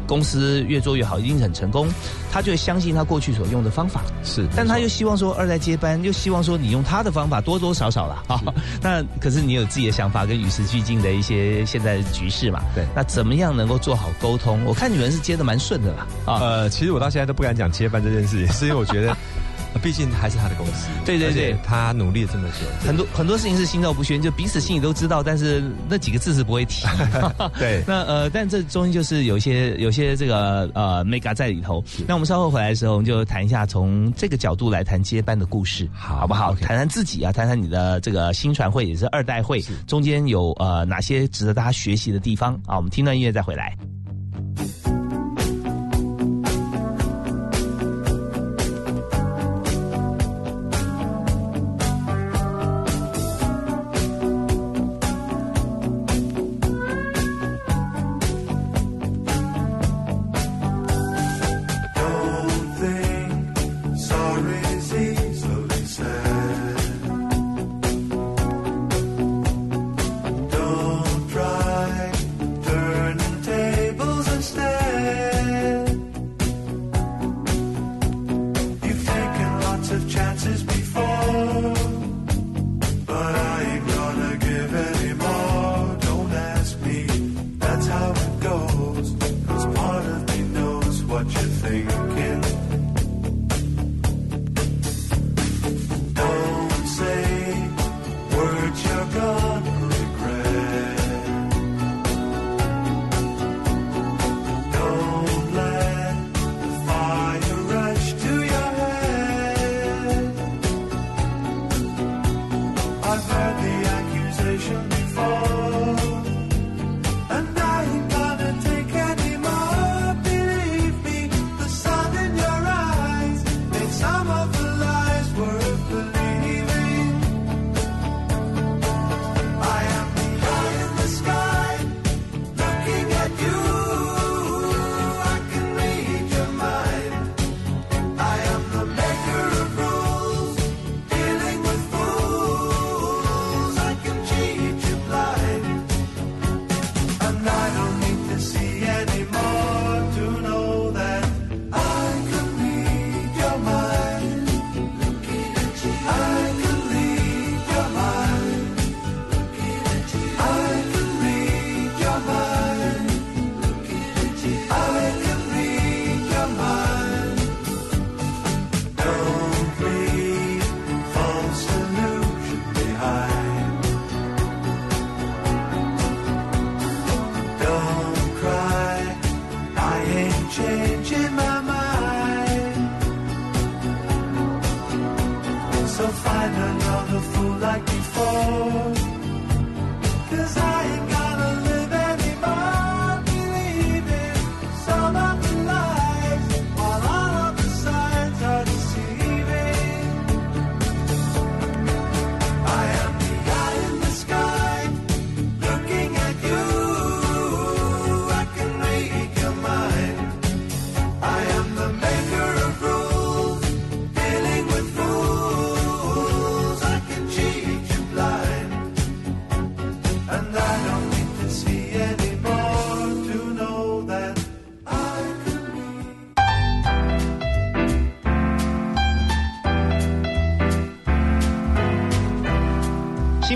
[0.07, 1.87] 公司越做越好，一定很成功，
[2.31, 8.23] 他就会相信他过去所用的方法，是，但他又希望说二代接班，又希望说你用他的方法多多少少啦。
[8.27, 8.41] 啊。
[8.81, 12.61] 那可是你有自己的想法跟与时俱进的一些现在的局势嘛？
[12.73, 14.63] 对，那怎么样能够做好沟通？
[14.65, 16.07] 我看你们是接的蛮顺的啦。
[16.25, 19.15] 啊，呃，其实我到现在都不敢讲接班这件事情，是因为我觉得。
[19.82, 26.86] 毕竟还是他的公司，对对对，他努力了这么久，很多很多事情是心照不宣，就彼此心里都知道，但是那几个字是不会提。
[27.59, 31.84] 对， 那呃，但这中间就是有些有些这个呃 mega 在里头。
[32.07, 36.55] 那我们稍后回来的时候，我们就谈一下从这个角度来谈接班的故事，好好不好？
[36.55, 42.76] 谈谈自己啊，谈谈你的这个新传会也是二代会中间有呃哪些值得大家学习的地方啊？
[42.78, 43.76] 我们听段音乐再回来。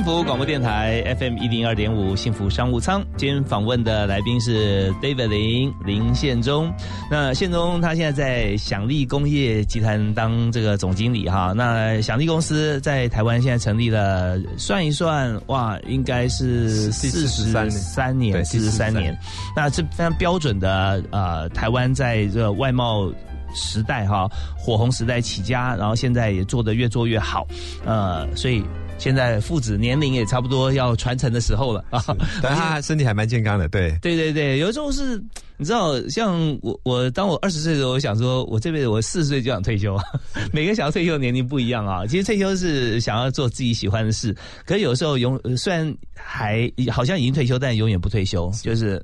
[0.09, 6.73] 福广播电台 FM 一零二点五幸福商务舱，今天访问的来宾是 David 林林宪忠。
[7.11, 11.53] 那宪忠他现在在享利工业集团当这个总经理哈。
[11.55, 19.15] 那享利公司在台湾现在成立了，算一算哇，应该是四十三年，四十三年。
[19.55, 23.13] 那这非常标准的呃，台湾在这个外贸。
[23.55, 27.47] 时代哈，火红时代起家，然后现在也做得越做越好，
[27.83, 28.63] 呃，所以
[28.99, 32.03] 现在父子年龄也差不多要传承的时候了啊。
[32.43, 35.17] 但他身体还蛮健康的，对，对对对，有时候是，
[35.57, 39.97] 你知道，像我我当我二十岁的时候，我想说我这辈子我四十岁就想退休，
[40.53, 42.05] 每个想要退休的年龄不一样啊。
[42.05, 44.35] 其实退休是想要做自己喜欢的事，
[44.65, 49.03] 可是有时候永虽然还好像已经退休，但永远不退休，就是。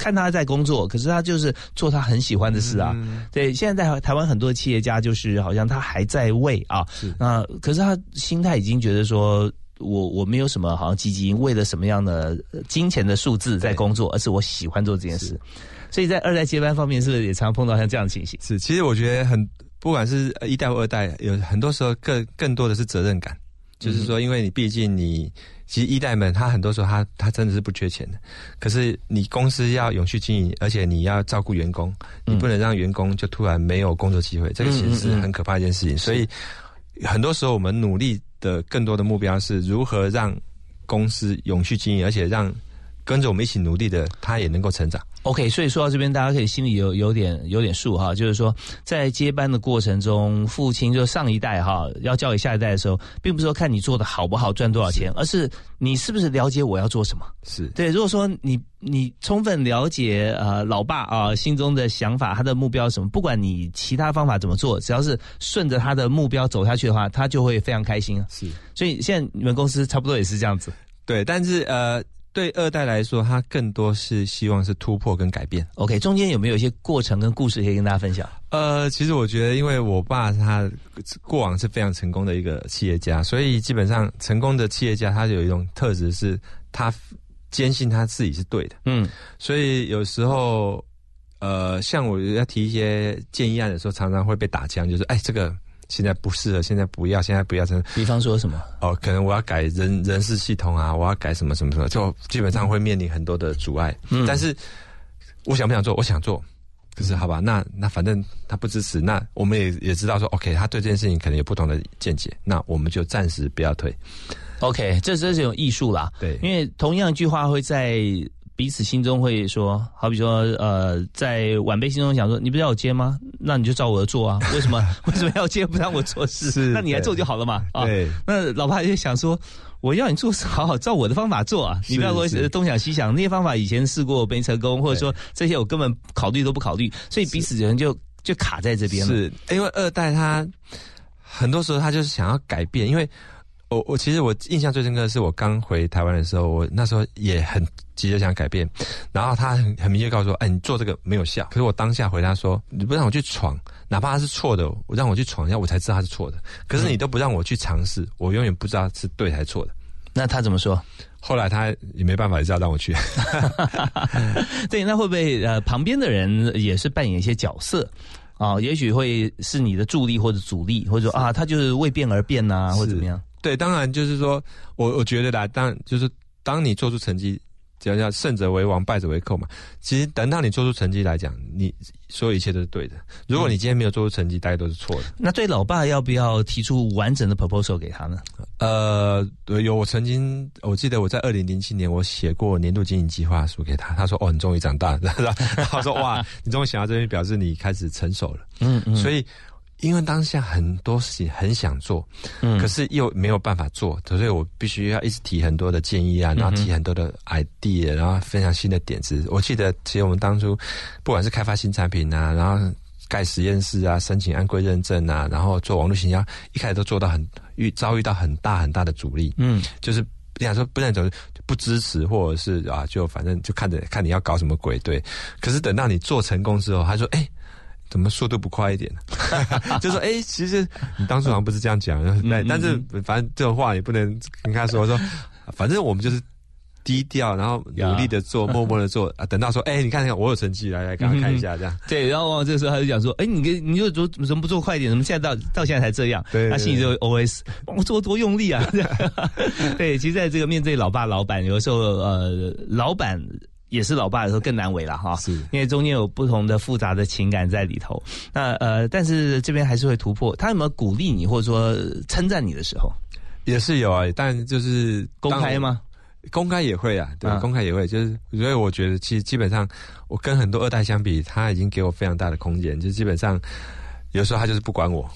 [0.00, 2.96] 看他在工作，可是他就是做他很喜欢的事啊。
[3.30, 6.86] 对，现在在台湾很多企业家就是好像他还在为啊，
[7.18, 12.34] 那可是他心态已经觉得说，我我没有什么好像积极为了什么样的
[12.66, 15.38] 金钱的数字在工作，而是我喜欢做这件事。
[15.90, 18.40] 所以在二代接班方面，是不是也常常碰到像这样的情形？
[18.42, 19.46] 是，其实我觉得很
[19.80, 23.36] 不管是一代或二代，有很多时候更更多的是责任感，
[23.78, 25.30] 就是说，因为你毕竟你。
[25.70, 28.18] 其实一代们，他很多时候他他真的是不缺钱的，
[28.58, 31.94] 可是你公司要永续经营，而且你要照顾员工，
[32.26, 35.96] 你不能让员工就突然没有工作机会，这个其实是很可怕一件事情。
[35.96, 36.28] 所以
[37.04, 40.36] 很多时候我们努力的更多的目标是如何让
[40.86, 42.52] 公司永续经营，而且让。
[43.10, 45.02] 跟着我们一起努力的，他也能够成长。
[45.22, 48.54] OK，所以说到这边，大家可以心里有有点有点数哈，就是说
[48.84, 57.26] 在接班的过程中，父亲就上一代哈要教给下一代的时候，并不是说看你做的好不好赚多少钱，而是你是不是了解我要做什么。
[57.42, 68.26] 是对，如果说你你充分了解呃老爸啊心中的想法，他的目标是什么，不管你其他方法怎么做，只要是顺着他的目标走下去的话，他就会非常开心啊。
[68.30, 68.46] 是，
[68.76, 70.72] 所以现在你们公司差不多也是这样子。
[71.04, 72.00] 对，但是呃。
[72.32, 75.66] 对二代来说，他更多是希望是突破跟改变。
[75.74, 78.28] OK，中间有没有一些过程跟故事可以跟大家分享？
[78.50, 80.70] 呃，其实我觉得，因为我爸他
[81.22, 86.38] 过往是非常成功的一个企业家，所以基本上成功的企业家，他有一种特质是，
[86.72, 86.92] 他
[87.50, 88.76] 坚信他自己是对的。
[88.84, 89.08] 嗯，
[89.38, 90.84] 所以有时候，
[91.40, 95.54] 呃，像我要提一些建议案的时候，常常会被打枪，就是哎，这个。
[95.90, 97.66] 现在不适合，现在不要，现在不要。
[97.66, 98.62] 真比方说什么？
[98.80, 103.94] 哦，可能我要改人人事系统啊，我要改什么什么什么，就基本上会面临很多的阻碍。
[104.08, 104.56] 嗯，但是
[105.44, 105.92] 我想不想做？
[105.96, 106.42] 我想做，
[106.94, 113.94] 可是好吧，那那反正他不支持，那我们也也知道说，OK，他对这件事情可能有不同的见解，那我们就暂时不要退。
[114.60, 116.10] OK，这这是一种艺术啦。
[116.20, 118.00] 对，因为同样一句话会在。
[118.60, 123.18] 彼此心中会说，好比说，呃，在晚辈心中想说，你不是要我接吗？
[123.38, 124.38] 那你就照我的做啊。
[124.52, 126.68] 为什么为什么要接不让我做事？
[126.74, 127.64] 那你来做就好了嘛。
[127.72, 127.86] 啊，
[128.26, 129.40] 那老爸就想说，
[129.80, 131.80] 我要你做事，好好照我的方法做啊。
[131.88, 139.14] 你不要说东想西想，那些方法以前试过没成功，或者说这些我根本考虑都不考虑，所以彼此人就就卡在这边了。
[139.14, 140.46] 是因为二代他
[141.18, 143.08] 很多时候他就是想要改变，因为。
[143.70, 147.64] 我我其实我印象最深刻的是我刚回台湾的时候，我那时候也很
[147.94, 148.68] 急着想改变，
[149.12, 151.44] 然后他很很明确告诉我，哎，你做这个没有效。
[151.50, 153.56] 可是我当下回答说，你不让我去闯，
[153.88, 156.38] 哪怕他是错的，我让我去闯一下，我才知道他是错的。
[156.66, 159.72] 可是你都不让我去尝试，我永远不知道是对还是错的。
[160.12, 160.82] 那他怎么说？
[161.20, 162.92] 后来他也没办法，也是要让我去。
[164.68, 167.88] 对，那会不会呃旁边的人也是扮演一些角色
[168.36, 168.60] 啊？
[168.60, 173.20] 也许会是你的助力或者阻力，或者说啊，他就是为变而变呐，或者怎么样？
[173.42, 174.42] 对，当然就是说，
[174.76, 176.10] 我我觉得啦，当就是
[176.42, 177.40] 当你做出成绩，
[177.78, 179.48] 只要叫胜者为王，败者为寇嘛。
[179.80, 181.74] 其实等到你做出成绩来讲，你
[182.08, 182.96] 所有一切都是对的。
[183.26, 185.04] 如果你今天没有做出成绩，大家都是错的。
[185.16, 188.18] 那对老爸要不要提出完整的 proposal 给他呢？
[188.58, 195.12] 呃，有，我曾经我记得我在二零零七年我写过年度经营计划书给他，他说：“哦，你终于长大了。
[195.70, 199.24] ”他说：“哇，你终于想到这边，表示你开始成熟了。”嗯嗯，所以。
[199.80, 202.06] 因为当下很多事情很想做，
[202.42, 209.24] 嗯，可是又没有办法做，所以我必须要一直提很多的建议啊，然后提很多的 idea，然后分享新的点子。
[209.28, 210.54] 我记得，其实我们当初
[211.02, 212.74] 不管是开发新产品啊，然后
[213.08, 217.26] 盖实验室啊，申请安规认证啊，然后做网络行销，一开始都做到很
[217.56, 220.00] 遇遭遇到很大很大的阻力，嗯，就是
[220.36, 221.02] 你想说不认走
[221.46, 225.02] 不支持，或者是啊，就反正就看着看你要搞什么鬼，对。
[225.40, 227.26] 可是等到你做成功之后，他说，哎。
[227.90, 228.90] 怎么速度不快一点？
[229.82, 230.66] 就说哎，其实
[230.96, 234.08] 你当初好像不是这样讲，但但是反正这种话也不能
[234.42, 234.86] 跟他说。
[234.86, 234.98] 说
[235.56, 236.20] 反正我们就是
[236.84, 239.26] 低调，然后努力的做，默默的做啊。
[239.26, 241.76] 等到说，哎，你看看我有成绩，来来，赶快看一下，这样。
[241.88, 244.88] 对，然后这个时候他就讲说，哎，你跟你就做怎么不做快一点？
[244.90, 246.24] 怎么现在到到现在才这样？
[246.30, 248.64] 对，他心里就 OS，我做多用力啊！
[249.76, 253.20] 对，其实在这个面对老爸老板，有的时候呃，老板
[253.70, 258.00] 也是老爸的时候更难为了哈，是因为中间有不同的复杂的情感在里头。
[258.32, 260.36] 那呃，但是这边还是会突破。
[260.36, 261.74] 他有没有鼓励你，或者说
[262.06, 262.92] 称赞你的时候？
[263.44, 265.80] 也是有啊，但就是公开吗？
[266.30, 269.66] 公开也会啊，对，嗯公开也会，就是所以我觉得其实基本上
[270.08, 273.40] 我跟很多二代相比，他已经给我非常大的空间，就基本上
[274.12, 275.10] 有时候他就是不管我。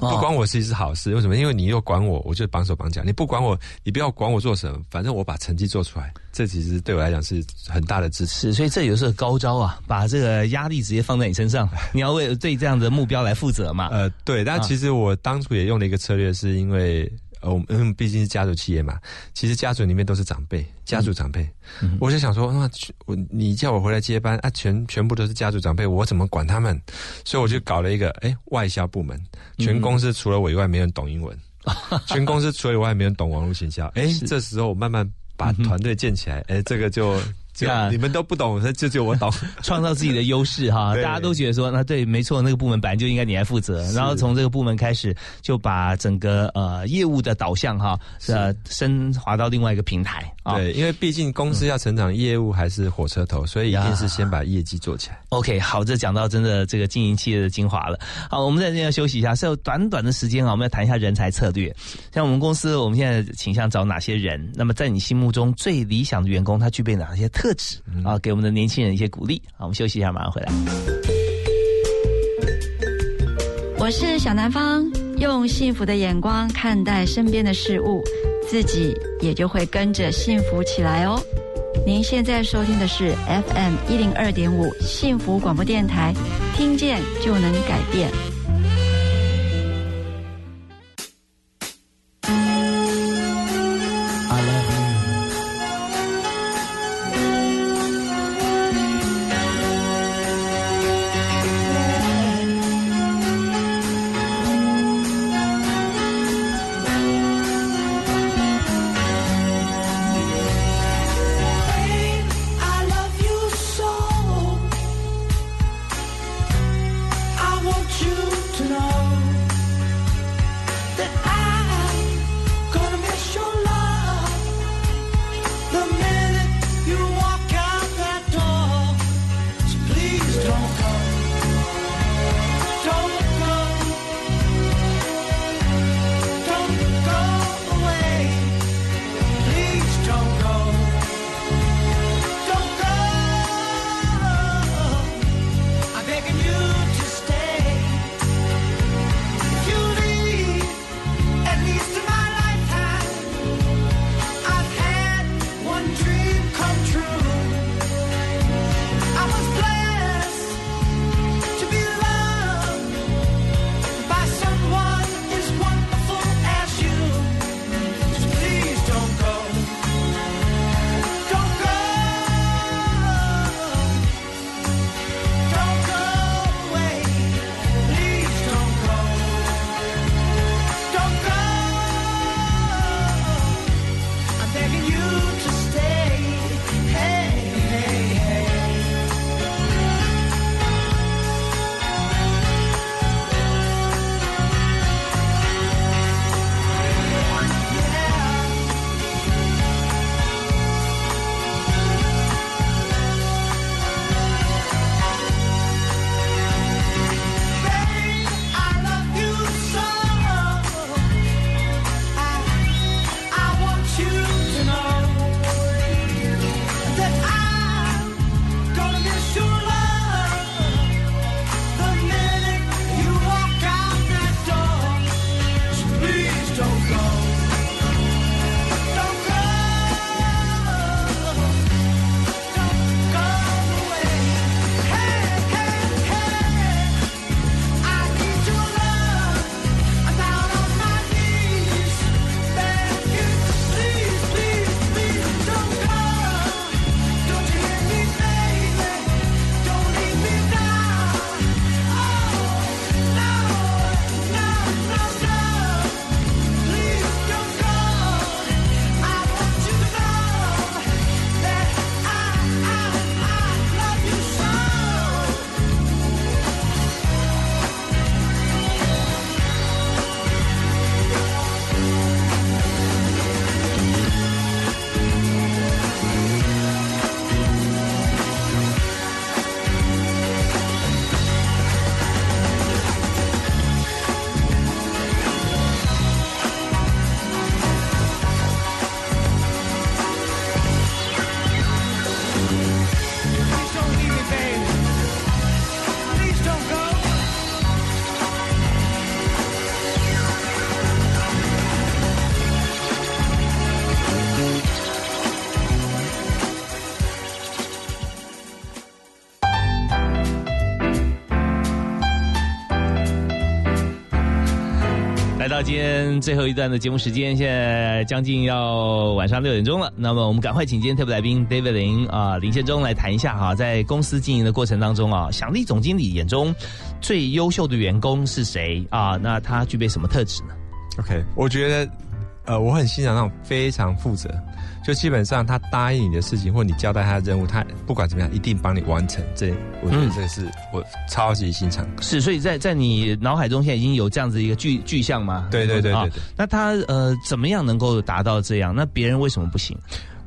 [0.00, 1.36] 哦不管我其实是好事，为什么？
[1.36, 8.52] 因为你又管我，我就绑手绑脚；你不管我，你不要管我做什么，反正我把成绩做出来，这其实对我来讲是很大的支持。
[8.52, 13.88] 是，所以这有时候高招啊，把这个压力直接放在你身上， 你要为对这样的目标来负责嘛。
[13.88, 17.10] 呃，对，但啊其实我当初也用了一个策略，是因为
[17.40, 18.98] 呃，我们嗯毕竟是家族企业嘛，
[19.34, 21.48] 其实家族里面都是长辈，家族长辈，
[21.82, 21.96] 嗯。
[22.00, 22.68] 我就想说，那
[23.06, 26.80] 我你叫我回来接班啊，全全部都是家族长辈，我怎么管他们？
[27.24, 29.16] 所以我就搞了一个哎外销部门，
[29.58, 29.64] 嗯。
[29.64, 31.36] 全公司除了我以外没人懂英文，
[32.06, 37.20] 全公司除了我以外没人懂网络行销，哎，这时候我慢慢把团队建起来，哎，这个就。
[37.52, 39.30] 就啊你们都不懂，就只有我懂，
[39.62, 47.98] 创造自己的优势哈， 大家都觉得说，那对，没错，那个部门本来就应该你来负责，然后从这个部门开始就把整个呃业务的导向哈，
[48.28, 50.56] 呃升华到另外一个平台啊。
[50.56, 55.18] 对，因为毕竟公司要成长，业务还是火车头，所以一定是先把业绩做起来。
[55.30, 57.98] OK，好，这讲到真的这个经营企业的精华了。
[58.28, 61.74] 好，我们在这要休息一下，是有短短的时间啊，我们要谈一下人才策略。
[62.12, 64.50] 像我们公司，我们现在倾向找哪些人？
[64.54, 68.18] 那么在你心目中最理想的员工，他具备哪些特质啊？
[68.18, 69.40] 给我们的年轻人一些鼓励。
[69.56, 70.52] 好，我们休息一下，马上回来。
[73.78, 74.84] 我是小南方，
[75.18, 78.02] 用幸福的眼光看待身边的事物，
[78.48, 81.18] 自己也就会跟着幸福起来哦。
[81.86, 86.12] 您现在收听的是 FM 一零二点五幸福广播电台，
[86.54, 88.10] 听见就能改变。
[315.62, 319.92] 今天最后一段的节目时间，现在将近要晚上六点钟了。
[319.94, 326.54] 那么我们赶快请今天特别来宾 David 林啊林宪忠来谈一下哈，在公司经营的过程当中啊，想力总经理眼中
[327.00, 329.18] 最优秀的员工是谁啊？
[329.20, 330.54] 那他具备什么特质呢
[330.98, 331.92] ？OK，我觉得，
[332.46, 334.30] 呃，我很欣赏那种非常负责，
[334.90, 339.22] 就基本上他答应你的事情，或你交代他的任务，他不管怎么样，一定帮你完成。
[339.36, 339.50] 这
[339.82, 341.86] 我觉得嗯这是我超级欣赏。
[342.00, 345.46] 是，所以在在你脑海中现在已经有这样子一个具具象吗？
[345.50, 346.22] 对对对啊对对。
[346.36, 348.74] 那他呃怎么样能够达到这样？
[348.74, 349.78] 那别人为什么不行？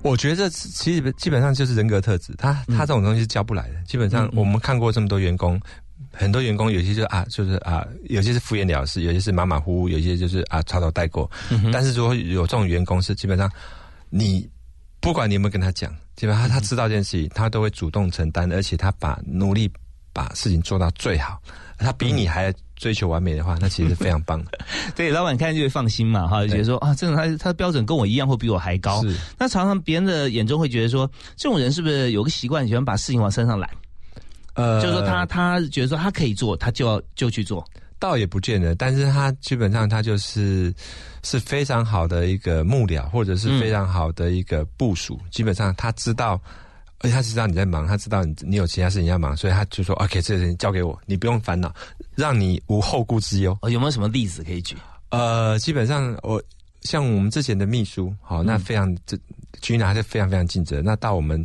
[0.01, 3.76] 我觉得这其实基本上就是人格特质，他他这种东西是教不来的。
[3.86, 5.59] 基本上我们看过这么多员工，
[6.11, 11.30] 很多员工有些就啊就是啊，有些是敷衍了事，有些是马马虎虎，有些就是啊草草带过。
[11.51, 13.49] 嗯但是如果有这种员工是基本上
[14.09, 14.45] 你
[15.04, 19.70] 不管你有没有跟他讲，基本上他他知道这件事情，他都会主动承担，而且他把努力
[20.14, 21.39] 把事情做到最好。
[21.78, 24.51] 他比你还追求完美的话，那其实是非常棒的。
[24.95, 29.01] 对，老板看就会放心嘛，哈，就觉得说啊，这种他他的标准跟我一样，或比我还高。
[29.04, 33.70] 是那常常别人的眼中会觉得说，这种人是不是有个习惯，喜欢把事情往身上揽？
[34.54, 37.66] 呃就是说他他觉得说他可以做，他就要就去做。
[38.04, 40.74] 倒也不见得，但是他基本上他就是
[41.24, 45.18] 是非常好的一个幕僚，或者是非常好的一个部署。
[45.32, 46.38] 基本上他知道，
[46.99, 51.74] 而且他知道你在忙，他知道你你有其他事情要忙，所以他就说：“OK，这个事情交给我，你不用烦恼，
[52.14, 54.76] 让你无后顾之忧。”哦，有没有什么例子可以举？
[55.08, 56.43] 呃，基本上我
[56.82, 59.18] 像我们之前的秘书，好，那非常这
[59.62, 60.82] 君娜还是非常非常尽责。
[60.82, 61.41] 那到我们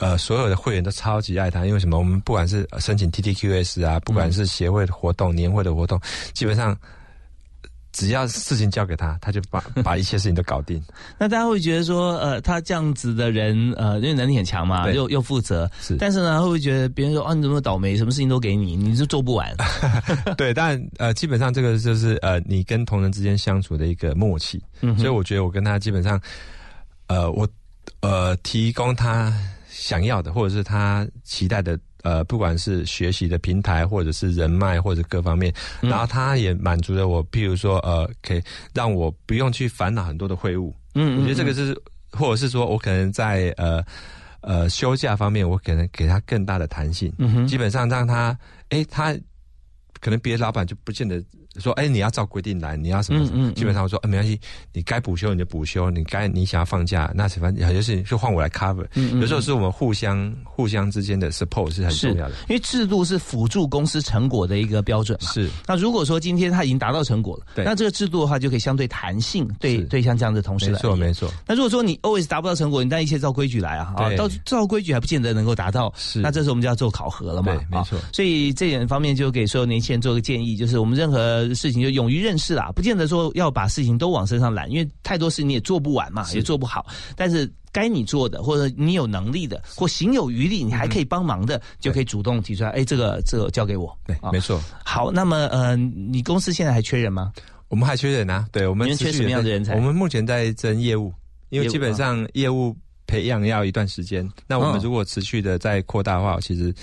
[0.00, 1.96] 呃所有的会员都超级爱他，因为什么？
[1.98, 6.00] 我们不管是呃申请 TTQS 啊，不管是协会的活动、年会的活动，
[6.32, 6.76] 基本上
[7.92, 10.80] 只要事情交给他，他就把 把一切事情都搞定。
[11.18, 19.52] 那大家会觉得说，呃，他这样子的人，呃，因为能力很强嘛，又又负责，是但是呢，会不会觉得别人说，哦，你怎么倒霉，什么事情都给你，你就做不完？
[20.38, 24.62] 对，但呃，基本上这个就是呃，你跟同仁之间相处的一个默契。
[24.82, 26.18] 嗯所以我觉得我跟他基本上，
[27.08, 27.46] 呃，我
[28.02, 29.36] 呃提供他
[29.80, 35.50] 想要的，或者是他期待的，呃，不管是学习的平台，或者是人脉，或者各方面，
[35.80, 38.42] 嗯然后他也满足了我，譬如说，呃，可以
[38.74, 40.74] 让我不用去烦恼很多的会务。
[40.94, 41.74] 嗯我觉得这个是，
[42.10, 43.82] 或者是说我可能在呃
[44.42, 47.10] 呃休假方面，我可能给他更大的弹性。
[47.16, 49.16] 嗯哼基本上让他，哎，他
[49.98, 51.24] 可能别的老板就不见得
[51.58, 53.46] 说，哎，你要照规定来，你要什么什么？
[53.46, 54.38] 嗯嗯嗯基本上我说，哎，没关系，
[54.72, 58.86] 你该补休你就补休，你该你想要放假，那反正有些事情就换我来 cover。
[59.20, 62.34] 有时候是我们互相互相之间的 support 是很重要的。
[62.48, 65.30] 因为制度是辅助公司成果的一个标准嘛。
[65.30, 65.50] 是。
[65.66, 71.32] 那如果说今天他已经达到成果了，那这个制度的话就可以相对弹性，对是对像这样的同事没来而言错没错。
[71.46, 86.86] 那如果说你 always 达不到成果，你但一切照规矩来啊，啊，对到照规矩还不见得能够达到，是那这时候我们就要做考核了嘛，啊对没错所以这点方面就给所有年轻人做个建议，就是我们任何事情就勇于认识啦，不见得说要把事情都往身上揽，因为太多事情你也做不完嘛，也做不好，
[87.16, 87.50] 但是。
[87.72, 92.70] 该你做的，或者你有能力的，或行有余力，你还可以帮忙的，就可以主动提出来。
[92.70, 93.96] 哎，这个这个交给我。
[94.04, 94.60] 对，啊没错。
[94.84, 97.32] 好，那么呃，你公司现在还缺人吗？
[97.68, 101.14] 我们还缺人啊，对我们缺什么样的人才我们目前在争业务，
[101.50, 102.76] 因为基本上业务
[103.06, 104.28] 培养要一段时间。
[104.48, 106.74] 那我们嗯如果持续的在扩大的话，其实。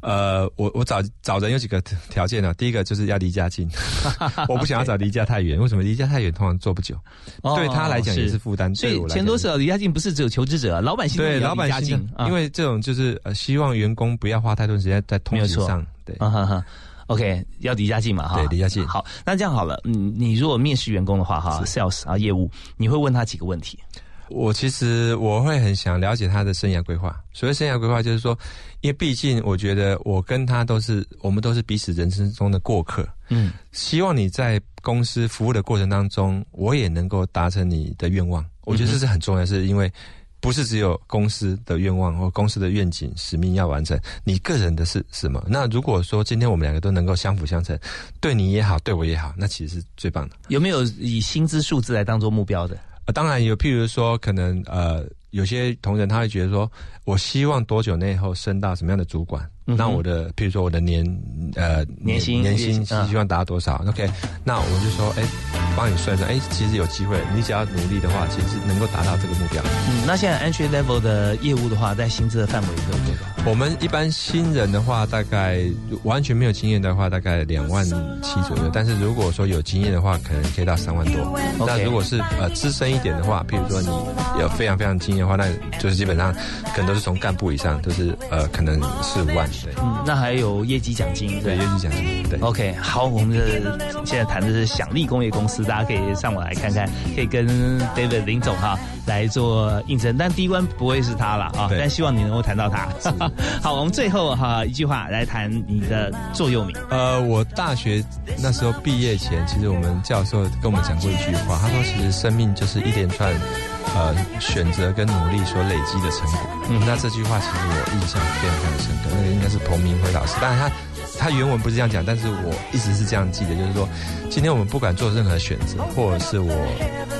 [0.00, 3.68] 呃，我我找找人有几个条件呢、第一个就是要离家近，
[4.48, 5.58] 我不想要找离家太远。
[5.58, 6.94] 为什么离家太远通常做不久？
[7.42, 8.74] 哦对他来讲也是负担。
[8.74, 15.84] 所以钱多少离家近不是只有求职者，老板心中也对老要离家近板心，啊因为这种就是呃，希望员工不要花太多时间在通勤上。
[16.04, 16.64] 对，啊哈哈。
[17.08, 23.78] OK，要离家近嘛哈，对离家近好，那这样好了，嗯，你如果面试员工的话哈，sales 啊业务，你会问他几个问题？
[24.30, 27.18] 我其实我会很想了解他的生涯规划。
[27.32, 28.38] 所谓生涯规划，就是说，
[28.80, 33.08] 因为毕竟我觉得我跟他都是，我们都是彼此人生中的过客。
[33.28, 38.44] 嗯，希望你在公司服务的过程当中，我也能够达成你的愿望。
[38.64, 39.90] 我觉得这是很重要的，是因为
[40.40, 45.44] 不是只有公司的愿望或公司的愿景使命要完成，你个人的是什么？
[45.48, 47.78] 那如果说今天我们两个都能够相辅相成，
[48.20, 50.36] 对你也好，对我也好，那其实是最棒的。
[50.48, 52.78] 有没有以薪资数字来当做目标的？
[53.08, 56.70] 呃，当然有，譬如说，可能呃，有些同仁他会觉得说，
[57.04, 59.42] 我希望多久内后升到什么样的主管？
[59.66, 61.04] 嗯那我的譬如说我的年
[61.54, 64.08] 呃年薪年薪希望达到多少、o k
[64.44, 65.22] 那我就说，哎，
[65.74, 69.62] 帮你算算，哎，其实有机会，你只要努力的话，其实能够达到这个目标。
[69.88, 73.37] 嗯，那现在 entry level 的业务的话，在薪资的范围是有多少？
[73.48, 75.64] 我们一般新人的话，大概
[76.04, 77.82] 完全没有经验的话，大概两万
[78.22, 78.70] 七左右。
[78.70, 81.40] 但是如果说有经验的话，可能可以到三万多。
[81.58, 83.88] 那如果是呃资深一点的话，譬如说你
[84.38, 86.30] 有非常非常经验的话，那就是基本上
[86.74, 89.72] 可能都是从干部以上，都是呃可能四五万对。
[89.82, 92.38] 嗯，那还有业绩奖金，对业绩奖金，对。
[92.40, 96.86] OK，好，我们的现在谈的是响力工业公司，大家可以上网来看看，
[97.16, 97.48] 可以跟
[97.96, 102.86] David 林总哈来做应征，但第一关不会是他了啊，但希望你能够谈到他。
[103.62, 106.76] 好，我们最后哈一句话来谈你的座右铭。
[106.90, 108.04] 呃，我大学
[108.42, 113.32] 那时候毕业前，其实我们教授跟我们讲过一句话，他说其实生命就是一连串
[113.94, 116.40] 呃选择跟努力所累积的成果。
[116.68, 120.70] 嗯，那这句话其实我印象非常非常深刻，那个应该是彭明辉老师，但是他。
[121.18, 123.88] 他原文不是这样讲，但是我一直是这样记得，就是说，
[124.30, 126.52] 今天我们不管做任何选择，或者是我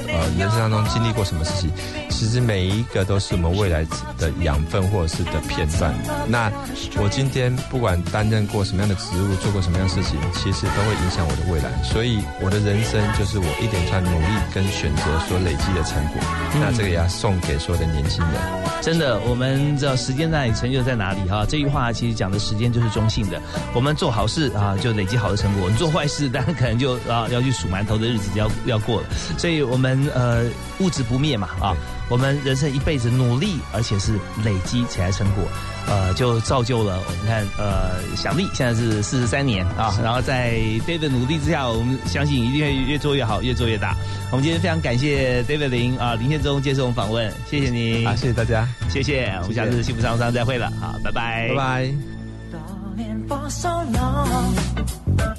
[0.08, 1.70] 呃人生当中经历过什么事情，
[2.08, 3.84] 其实每一个都是我们未来
[4.16, 5.92] 的养分或者是的片段。
[6.28, 6.50] 那
[6.96, 11.70] 我今天不管担任过什么样的职务，做过什么样的事情，其实都会影响我的未来。
[11.82, 16.22] 所以我的人生就是我一连串努力跟选择所累积的成果。
[16.60, 18.40] 那这个也要送给所有的年轻人。
[18.80, 21.44] 真的，我们知道时间在哪里，成就在哪里哈。
[21.48, 23.40] 这句话其实讲的时间就是中性的。
[23.74, 29.08] 我们做好事啊，就累积好的成果；你做坏事，当然可能就啊要去数馒头的日子要要过了。
[29.36, 30.44] 所以我们呃
[30.78, 31.76] 物质不灭嘛啊，
[32.08, 35.44] 我们人生一辈子努力，而且是累积起来成果，
[35.86, 40.54] 呃，就造就了我们看呃响力现在是四十三年啊，然后在
[40.86, 43.96] David 努力之下，我们相信一定会越做越好，越做越大。
[44.30, 52.17] 我们今天非常感谢 David 林啊林宪忠接受我们访问，谢谢您啊，谢谢大家，谢谢，我们下次幸福商商再会了，好，拜拜，拜拜。
[53.28, 55.37] For so long.